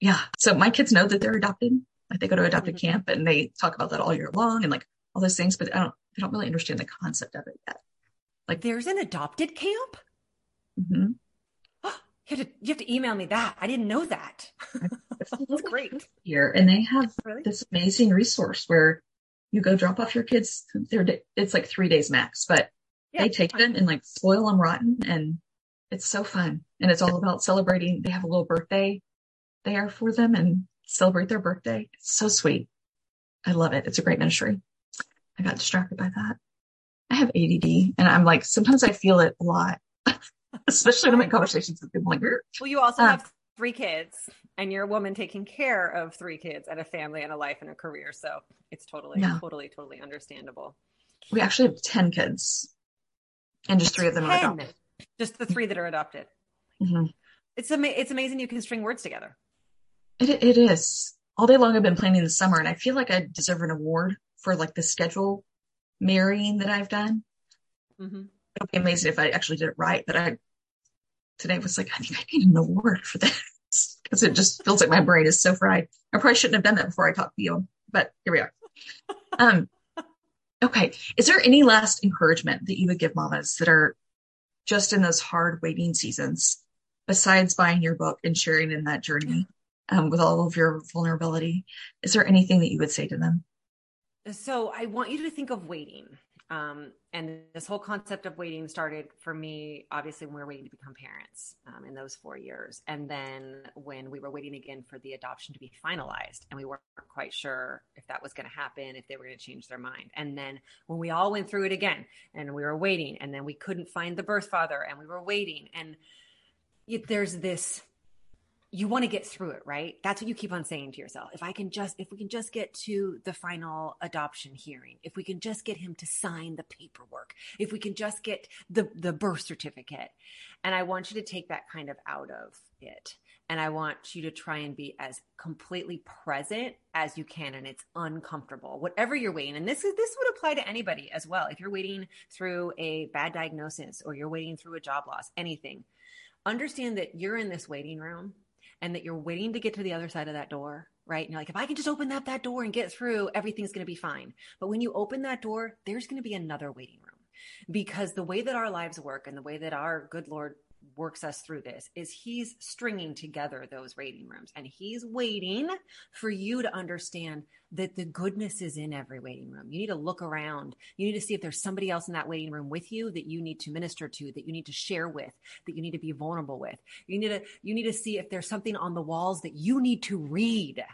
Yeah. 0.00 0.20
So 0.38 0.54
my 0.54 0.70
kids 0.70 0.92
know 0.92 1.06
that 1.06 1.20
they're 1.20 1.32
adopted. 1.32 1.80
Like 2.10 2.20
they 2.20 2.28
go 2.28 2.36
to 2.36 2.44
adopted 2.44 2.76
mm-hmm. 2.76 2.86
camp 2.86 3.08
and 3.08 3.26
they 3.26 3.52
talk 3.60 3.74
about 3.74 3.90
that 3.90 4.00
all 4.00 4.14
year 4.14 4.30
long 4.34 4.62
and 4.62 4.70
like 4.70 4.86
all 5.14 5.22
those 5.22 5.36
things, 5.36 5.56
but 5.56 5.74
I 5.74 5.80
don't 5.80 5.94
they 6.16 6.20
don't 6.20 6.32
really 6.32 6.46
understand 6.46 6.78
the 6.78 6.84
concept 6.84 7.34
of 7.34 7.44
it 7.46 7.58
yet. 7.66 7.80
Like 8.46 8.60
there's 8.60 8.86
an 8.86 8.98
adopted 8.98 9.54
camp? 9.56 9.96
Mm-hmm. 10.78 11.12
You 12.28 12.36
have 12.38 12.46
to 12.46 12.52
you 12.60 12.68
have 12.68 12.78
to 12.78 12.92
email 12.92 13.14
me 13.14 13.26
that. 13.26 13.56
I 13.60 13.66
didn't 13.66 13.88
know 13.88 14.04
that. 14.06 14.50
That's 15.20 15.62
great. 15.64 16.08
Here 16.22 16.50
and 16.50 16.68
they 16.68 16.82
have 16.82 17.12
really? 17.24 17.42
this 17.42 17.64
amazing 17.70 18.10
resource 18.10 18.64
where 18.66 19.02
you 19.52 19.60
go 19.60 19.76
drop 19.76 20.00
off 20.00 20.14
your 20.14 20.24
kids. 20.24 20.64
They're 20.74 21.06
it's 21.36 21.54
like 21.54 21.66
three 21.66 21.88
days 21.88 22.10
max, 22.10 22.46
but 22.46 22.70
yeah, 23.12 23.22
they 23.22 23.28
take 23.28 23.52
them 23.52 23.76
and 23.76 23.86
like 23.86 24.04
spoil 24.04 24.46
them 24.46 24.60
rotten, 24.60 24.98
and 25.06 25.38
it's 25.90 26.06
so 26.06 26.24
fun. 26.24 26.62
And 26.80 26.90
it's 26.90 27.02
all 27.02 27.16
about 27.16 27.44
celebrating. 27.44 28.02
They 28.02 28.10
have 28.10 28.24
a 28.24 28.26
little 28.26 28.44
birthday 28.44 29.00
there 29.64 29.88
for 29.88 30.12
them 30.12 30.34
and 30.34 30.64
celebrate 30.86 31.28
their 31.28 31.38
birthday. 31.38 31.88
It's 31.92 32.14
so 32.16 32.28
sweet. 32.28 32.68
I 33.46 33.52
love 33.52 33.74
it. 33.74 33.86
It's 33.86 33.98
a 33.98 34.02
great 34.02 34.18
ministry. 34.18 34.60
I 35.38 35.42
got 35.42 35.56
distracted 35.56 35.98
by 35.98 36.10
that. 36.14 36.36
I 37.10 37.16
have 37.16 37.28
ADD, 37.28 37.94
and 37.98 38.08
I'm 38.08 38.24
like 38.24 38.44
sometimes 38.44 38.82
I 38.82 38.92
feel 38.92 39.20
it 39.20 39.36
a 39.40 39.44
lot. 39.44 39.78
especially 40.68 41.10
in 41.10 41.18
my 41.18 41.26
conversations 41.26 41.80
with 41.82 41.92
people 41.92 42.10
like, 42.10 42.22
well, 42.60 42.68
you 42.68 42.80
also 42.80 43.02
uh, 43.02 43.08
have 43.08 43.32
three 43.56 43.72
kids 43.72 44.16
and 44.56 44.72
you're 44.72 44.84
a 44.84 44.86
woman 44.86 45.14
taking 45.14 45.44
care 45.44 45.86
of 45.86 46.14
three 46.14 46.38
kids 46.38 46.68
and 46.68 46.80
a 46.80 46.84
family 46.84 47.22
and 47.22 47.32
a 47.32 47.36
life 47.36 47.58
and 47.60 47.70
a 47.70 47.74
career. 47.74 48.12
So 48.12 48.40
it's 48.70 48.86
totally, 48.86 49.20
yeah. 49.20 49.38
totally, 49.40 49.70
totally 49.74 50.00
understandable. 50.00 50.76
We 51.30 51.40
actually 51.40 51.68
have 51.68 51.82
10 51.82 52.10
kids 52.10 52.74
and 53.68 53.78
just 53.78 53.94
three 53.94 54.08
of 54.08 54.14
them 54.14 54.24
10. 54.24 54.32
are 54.32 54.38
adopted. 54.38 54.74
Just 55.18 55.38
the 55.38 55.46
three 55.46 55.66
that 55.66 55.78
are 55.78 55.86
adopted. 55.86 56.26
Mm-hmm. 56.82 57.06
It's, 57.56 57.70
ama- 57.70 57.88
it's 57.88 58.10
amazing 58.10 58.40
you 58.40 58.48
can 58.48 58.60
string 58.60 58.82
words 58.82 59.02
together. 59.02 59.36
It, 60.18 60.30
it 60.30 60.58
is. 60.58 61.14
All 61.36 61.46
day 61.46 61.56
long 61.56 61.76
I've 61.76 61.82
been 61.82 61.96
planning 61.96 62.22
the 62.22 62.30
summer 62.30 62.58
and 62.58 62.68
I 62.68 62.74
feel 62.74 62.94
like 62.94 63.10
I 63.10 63.26
deserve 63.30 63.62
an 63.62 63.70
award 63.70 64.16
for 64.38 64.56
like 64.56 64.74
the 64.74 64.82
schedule 64.82 65.44
marrying 66.00 66.58
that 66.58 66.70
I've 66.70 66.88
done. 66.88 67.22
Mm-hmm 68.00 68.22
it'll 68.56 68.68
be 68.70 68.78
amazing 68.78 69.12
if 69.12 69.18
I 69.18 69.28
actually 69.28 69.58
did 69.58 69.68
it 69.68 69.74
right. 69.76 70.04
But 70.06 70.16
I 70.16 70.36
today 71.38 71.58
was 71.58 71.78
like, 71.78 71.90
I 71.94 71.98
think 71.98 72.18
I 72.18 72.24
need 72.32 72.48
an 72.48 72.56
award 72.56 73.04
for 73.04 73.18
this 73.18 73.98
because 74.04 74.22
it 74.22 74.34
just 74.34 74.64
feels 74.64 74.80
like 74.80 74.90
my 74.90 75.00
brain 75.00 75.26
is 75.26 75.40
so 75.40 75.54
fried. 75.54 75.88
I 76.12 76.18
probably 76.18 76.36
shouldn't 76.36 76.56
have 76.56 76.64
done 76.64 76.76
that 76.76 76.86
before 76.86 77.08
I 77.08 77.12
talked 77.12 77.36
to 77.36 77.42
you, 77.42 77.66
but 77.90 78.12
here 78.24 78.32
we 78.32 78.40
are. 78.40 78.52
Um, 79.36 79.68
okay. 80.62 80.92
Is 81.16 81.26
there 81.26 81.40
any 81.40 81.64
last 81.64 82.04
encouragement 82.04 82.66
that 82.66 82.78
you 82.78 82.86
would 82.86 83.00
give 83.00 83.16
mamas 83.16 83.56
that 83.56 83.68
are 83.68 83.96
just 84.64 84.92
in 84.92 85.02
those 85.02 85.18
hard 85.18 85.58
waiting 85.60 85.92
seasons, 85.92 86.62
besides 87.08 87.56
buying 87.56 87.82
your 87.82 87.96
book 87.96 88.20
and 88.22 88.38
sharing 88.38 88.70
in 88.70 88.84
that 88.84 89.02
journey 89.02 89.48
um, 89.88 90.08
with 90.08 90.20
all 90.20 90.46
of 90.46 90.54
your 90.54 90.82
vulnerability? 90.92 91.64
Is 92.04 92.12
there 92.12 92.24
anything 92.24 92.60
that 92.60 92.70
you 92.70 92.78
would 92.78 92.92
say 92.92 93.08
to 93.08 93.16
them? 93.16 93.42
So 94.30 94.72
I 94.72 94.86
want 94.86 95.10
you 95.10 95.24
to 95.24 95.30
think 95.30 95.50
of 95.50 95.66
waiting 95.66 96.06
um, 96.50 96.92
and 97.12 97.40
this 97.54 97.66
whole 97.66 97.78
concept 97.78 98.26
of 98.26 98.36
waiting 98.36 98.68
started 98.68 99.08
for 99.18 99.32
me, 99.32 99.86
obviously, 99.90 100.26
when 100.26 100.34
we 100.34 100.40
were 100.40 100.46
waiting 100.46 100.64
to 100.64 100.70
become 100.70 100.94
parents 100.94 101.54
um, 101.66 101.84
in 101.86 101.94
those 101.94 102.14
four 102.14 102.36
years. 102.36 102.82
And 102.86 103.08
then 103.08 103.62
when 103.74 104.10
we 104.10 104.20
were 104.20 104.30
waiting 104.30 104.54
again 104.54 104.84
for 104.86 104.98
the 104.98 105.14
adoption 105.14 105.54
to 105.54 105.60
be 105.60 105.72
finalized, 105.84 106.46
and 106.50 106.58
we 106.58 106.64
weren't 106.64 106.82
quite 107.08 107.32
sure 107.32 107.82
if 107.96 108.06
that 108.08 108.22
was 108.22 108.34
going 108.34 108.48
to 108.48 108.54
happen, 108.54 108.94
if 108.94 109.08
they 109.08 109.16
were 109.16 109.24
going 109.24 109.38
to 109.38 109.42
change 109.42 109.68
their 109.68 109.78
mind. 109.78 110.10
And 110.14 110.36
then 110.36 110.60
when 110.86 110.98
we 110.98 111.10
all 111.10 111.32
went 111.32 111.48
through 111.48 111.64
it 111.64 111.72
again 111.72 112.04
and 112.34 112.54
we 112.54 112.62
were 112.62 112.76
waiting, 112.76 113.16
and 113.18 113.32
then 113.32 113.44
we 113.44 113.54
couldn't 113.54 113.88
find 113.88 114.16
the 114.16 114.22
birth 114.22 114.48
father 114.48 114.84
and 114.88 114.98
we 114.98 115.06
were 115.06 115.22
waiting. 115.22 115.68
And 115.72 115.96
there's 117.08 117.38
this 117.38 117.82
you 118.74 118.88
want 118.88 119.04
to 119.04 119.08
get 119.08 119.24
through 119.24 119.50
it, 119.50 119.62
right? 119.64 119.98
That's 120.02 120.20
what 120.20 120.28
you 120.28 120.34
keep 120.34 120.52
on 120.52 120.64
saying 120.64 120.92
to 120.92 120.98
yourself. 120.98 121.30
If 121.32 121.44
I 121.44 121.52
can 121.52 121.70
just, 121.70 121.94
if 122.00 122.10
we 122.10 122.18
can 122.18 122.28
just 122.28 122.52
get 122.52 122.74
to 122.86 123.20
the 123.24 123.32
final 123.32 123.96
adoption 124.00 124.52
hearing, 124.52 124.96
if 125.04 125.14
we 125.14 125.22
can 125.22 125.38
just 125.38 125.64
get 125.64 125.76
him 125.76 125.94
to 125.94 126.06
sign 126.06 126.56
the 126.56 126.64
paperwork, 126.64 127.34
if 127.60 127.70
we 127.70 127.78
can 127.78 127.94
just 127.94 128.24
get 128.24 128.48
the, 128.68 128.88
the 128.96 129.12
birth 129.12 129.42
certificate. 129.42 130.08
And 130.64 130.74
I 130.74 130.82
want 130.82 131.12
you 131.12 131.20
to 131.20 131.24
take 131.24 131.50
that 131.50 131.70
kind 131.72 131.88
of 131.88 131.98
out 132.04 132.32
of 132.32 132.58
it. 132.80 133.14
And 133.48 133.60
I 133.60 133.68
want 133.68 134.16
you 134.16 134.22
to 134.22 134.32
try 134.32 134.58
and 134.58 134.74
be 134.74 134.96
as 134.98 135.20
completely 135.38 136.02
present 136.24 136.74
as 136.94 137.16
you 137.16 137.22
can. 137.22 137.54
And 137.54 137.68
it's 137.68 137.84
uncomfortable, 137.94 138.80
whatever 138.80 139.14
you're 139.14 139.30
waiting. 139.30 139.54
And 139.54 139.68
this 139.68 139.84
is, 139.84 139.94
this 139.94 140.16
would 140.18 140.36
apply 140.36 140.54
to 140.54 140.68
anybody 140.68 141.12
as 141.12 141.28
well. 141.28 141.46
If 141.48 141.60
you're 141.60 141.70
waiting 141.70 142.08
through 142.28 142.72
a 142.76 143.06
bad 143.12 143.34
diagnosis 143.34 144.02
or 144.04 144.16
you're 144.16 144.28
waiting 144.28 144.56
through 144.56 144.74
a 144.74 144.80
job 144.80 145.04
loss, 145.06 145.30
anything, 145.36 145.84
understand 146.44 146.98
that 146.98 147.14
you're 147.14 147.36
in 147.36 147.48
this 147.48 147.68
waiting 147.68 148.00
room 148.00 148.34
and 148.84 148.94
that 148.94 149.02
you're 149.02 149.16
waiting 149.16 149.54
to 149.54 149.60
get 149.60 149.72
to 149.72 149.82
the 149.82 149.94
other 149.94 150.10
side 150.10 150.28
of 150.28 150.34
that 150.34 150.50
door, 150.50 150.86
right? 151.06 151.24
And 151.24 151.32
you're 151.32 151.40
like, 151.40 151.48
if 151.48 151.56
I 151.56 151.64
can 151.64 151.74
just 151.74 151.88
open 151.88 152.12
up 152.12 152.26
that 152.26 152.42
door 152.42 152.64
and 152.64 152.72
get 152.72 152.92
through, 152.92 153.30
everything's 153.34 153.72
going 153.72 153.80
to 153.80 153.90
be 153.90 153.94
fine. 153.94 154.34
But 154.60 154.68
when 154.68 154.82
you 154.82 154.92
open 154.92 155.22
that 155.22 155.40
door, 155.40 155.78
there's 155.86 156.06
going 156.06 156.22
to 156.22 156.28
be 156.28 156.34
another 156.34 156.70
waiting 156.70 157.00
room 157.00 157.16
because 157.70 158.12
the 158.12 158.22
way 158.22 158.42
that 158.42 158.54
our 158.54 158.68
lives 158.68 159.00
work 159.00 159.26
and 159.26 159.34
the 159.34 159.42
way 159.42 159.56
that 159.56 159.72
our 159.72 160.06
good 160.10 160.28
Lord 160.28 160.56
works 160.96 161.24
us 161.24 161.40
through 161.40 161.62
this 161.62 161.88
is 161.94 162.10
he's 162.10 162.56
stringing 162.58 163.14
together 163.14 163.66
those 163.70 163.96
waiting 163.96 164.28
rooms 164.28 164.50
and 164.56 164.66
he's 164.66 165.04
waiting 165.04 165.68
for 166.12 166.30
you 166.30 166.62
to 166.62 166.74
understand 166.74 167.42
that 167.72 167.96
the 167.96 168.04
goodness 168.04 168.62
is 168.62 168.76
in 168.76 168.92
every 168.92 169.18
waiting 169.18 169.50
room. 169.50 169.66
You 169.68 169.80
need 169.80 169.88
to 169.88 169.94
look 169.94 170.22
around. 170.22 170.76
You 170.96 171.06
need 171.06 171.14
to 171.14 171.20
see 171.20 171.34
if 171.34 171.40
there's 171.40 171.60
somebody 171.60 171.90
else 171.90 172.08
in 172.08 172.14
that 172.14 172.28
waiting 172.28 172.50
room 172.50 172.68
with 172.68 172.92
you 172.92 173.10
that 173.10 173.26
you 173.26 173.42
need 173.42 173.60
to 173.60 173.72
minister 173.72 174.08
to, 174.08 174.32
that 174.32 174.46
you 174.46 174.52
need 174.52 174.66
to 174.66 174.72
share 174.72 175.08
with, 175.08 175.32
that 175.66 175.74
you 175.74 175.82
need 175.82 175.90
to 175.92 175.98
be 175.98 176.12
vulnerable 176.12 176.58
with. 176.58 176.78
You 177.06 177.18
need 177.18 177.28
to 177.28 177.42
you 177.62 177.74
need 177.74 177.84
to 177.84 177.92
see 177.92 178.18
if 178.18 178.30
there's 178.30 178.48
something 178.48 178.76
on 178.76 178.94
the 178.94 179.02
walls 179.02 179.40
that 179.42 179.54
you 179.54 179.80
need 179.80 180.02
to 180.04 180.18
read 180.18 180.84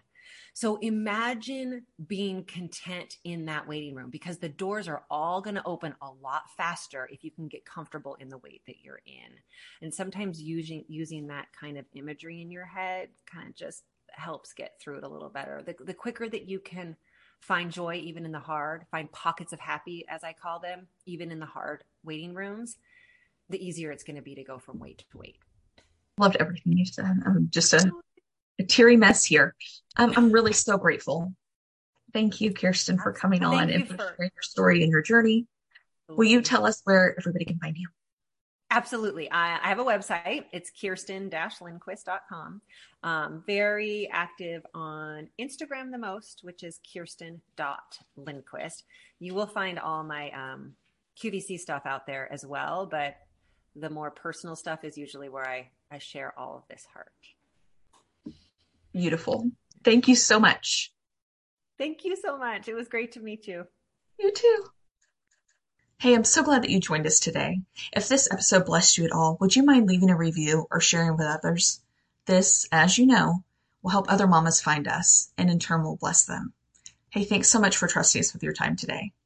so 0.53 0.77
imagine 0.77 1.83
being 2.07 2.45
content 2.45 3.17
in 3.25 3.47
that 3.47 3.67
waiting 3.67 3.95
room 3.95 4.11
because 4.11 4.39
the 4.39 4.49
doors 4.49 4.89
are 4.89 5.05
all 5.11 5.41
going 5.41 5.57
to 5.57 5.65
open 5.65 5.95
a 6.03 6.11
lot 6.23 6.43
faster 6.57 7.09
if 7.13 7.25
you 7.25 7.31
can 7.31 7.49
get 7.49 7.65
comfortable 7.65 8.17
in 8.17 8.29
the 8.29 8.39
wait 8.39 8.63
that 8.67 8.83
you're 8.83 9.01
in. 9.07 9.33
And 9.83 9.93
sometimes 9.93 10.43
using 10.43 10.85
using 10.89 11.27
that 11.29 11.47
kind 11.59 11.79
of 11.79 11.87
imagery 11.95 12.41
in 12.41 12.51
your 12.51 12.67
head 12.67 13.09
kind 13.33 13.49
of 13.49 13.55
just 13.55 13.85
helps 14.13 14.53
get 14.53 14.75
through 14.81 14.99
it 14.99 15.05
a 15.05 15.09
little 15.09 15.29
better. 15.29 15.63
The, 15.65 15.77
the 15.85 15.95
quicker 15.95 16.29
that 16.29 16.49
you 16.49 16.59
can 16.59 16.97
find 17.41 17.71
joy 17.71 17.95
even 17.95 18.25
in 18.25 18.33
the 18.33 18.39
hard, 18.39 18.85
find 18.91 19.11
pockets 19.13 19.53
of 19.53 19.61
happy 19.61 20.05
as 20.09 20.25
I 20.25 20.33
call 20.33 20.61
them, 20.61 20.87
even 21.07 21.31
in 21.31 21.41
the 21.41 21.47
hard 21.47 21.85
waiting 22.05 22.35
rooms, 22.35 22.77
the 23.49 23.65
easier 23.65 23.91
it's 23.91 24.05
going 24.05 24.17
to 24.17 24.23
be 24.23 24.35
to 24.35 24.45
go 24.45 24.59
from 24.59 24.79
wait 24.79 25.05
to 25.11 25.19
wait. 25.19 25.39
Loved 26.19 26.37
everything 26.39 26.77
you 26.77 26.85
said. 26.85 27.23
I'm 27.25 27.49
just 27.51 27.73
a 27.73 27.91
a 28.61 28.65
teary 28.65 28.97
mess 28.97 29.25
here. 29.25 29.55
Um, 29.97 30.13
I'm 30.17 30.31
really 30.31 30.53
so 30.53 30.79
grateful. 30.79 31.33
Thank 32.13 32.41
you, 32.41 32.53
Kerstin, 32.53 33.01
for 33.01 33.13
coming 33.13 33.41
Thank 33.41 33.55
on 33.55 33.71
and 33.71 33.89
for 33.89 33.97
sharing 33.97 34.31
your 34.35 34.43
story 34.43 34.83
and 34.83 34.91
your 34.91 35.03
journey. 35.03 35.47
Will 36.09 36.27
you 36.27 36.43
tell 36.43 36.67
us 36.67 36.81
where 36.85 37.15
everybody 37.19 37.45
can 37.45 37.59
find 37.59 37.77
you? 37.77 37.89
Absolutely. 38.73 39.31
I, 39.31 39.59
I 39.63 39.69
have 39.69 39.81
a 39.81 39.85
website. 39.85 40.45
It's 40.53 40.71
kerstin-lindquist.com. 40.71 42.61
Um, 43.03 43.43
very 43.47 44.09
active 44.13 44.65
on 44.75 45.29
Instagram 45.41 45.91
the 45.91 45.99
most, 45.99 46.41
which 46.43 46.63
is 46.63 46.79
kerstin.lindquist. 46.95 48.85
You 49.19 49.35
will 49.35 49.47
find 49.47 49.79
all 49.79 50.05
my 50.05 50.31
um, 50.31 50.75
QVC 51.21 51.59
stuff 51.59 51.83
out 51.85 52.07
there 52.07 52.33
as 52.33 52.47
well, 52.47 52.87
but 52.87 53.17
the 53.75 53.91
more 53.91 54.11
personal 54.11 54.55
stuff 54.55 54.85
is 54.85 54.97
usually 54.97 55.29
where 55.29 55.49
I, 55.49 55.71
I 55.91 55.99
share 55.99 56.33
all 56.39 56.57
of 56.57 56.63
this 56.69 56.87
heart. 56.93 57.11
Beautiful. 58.93 59.51
Thank 59.85 60.09
you 60.09 60.17
so 60.17 60.41
much. 60.41 60.93
Thank 61.79 62.05
you 62.05 62.17
so 62.17 62.37
much. 62.37 62.69
It 62.69 62.75
was 62.75 62.89
great 62.89 63.13
to 63.13 63.21
meet 63.21 63.47
you. 63.47 63.67
You 64.19 64.33
too. 64.33 64.65
Hey, 65.99 66.15
I'm 66.15 66.25
so 66.25 66.43
glad 66.43 66.63
that 66.63 66.71
you 66.71 66.81
joined 66.81 67.07
us 67.07 67.21
today. 67.21 67.61
If 67.93 68.09
this 68.09 68.29
episode 68.31 68.67
blessed 68.67 68.99
you 68.99 69.05
at 69.05 69.13
all, 69.13 69.37
would 69.41 69.55
you 69.55 69.63
mind 69.63 69.87
leaving 69.87 70.11
a 70.11 70.17
review 70.17 70.67
or 70.71 70.81
sharing 70.81 71.17
with 71.17 71.27
others? 71.27 71.81
This, 72.27 72.67
as 72.73 72.99
you 72.99 73.07
know, 73.07 73.45
will 73.83 73.91
help 73.91 74.11
other 74.11 74.27
mamas 74.27 74.61
find 74.61 74.89
us 74.89 75.31
and 75.37 75.51
in 75.51 75.59
turn 75.59 75.83
will 75.83 75.97
bless 75.97 76.25
them. 76.25 76.53
Hey, 77.11 77.25
thanks 77.25 77.49
so 77.49 77.61
much 77.61 77.77
for 77.77 77.89
trusting 77.89 78.21
us 78.21 78.33
with 78.33 78.43
your 78.43 78.53
time 78.53 78.77
today. 78.77 79.13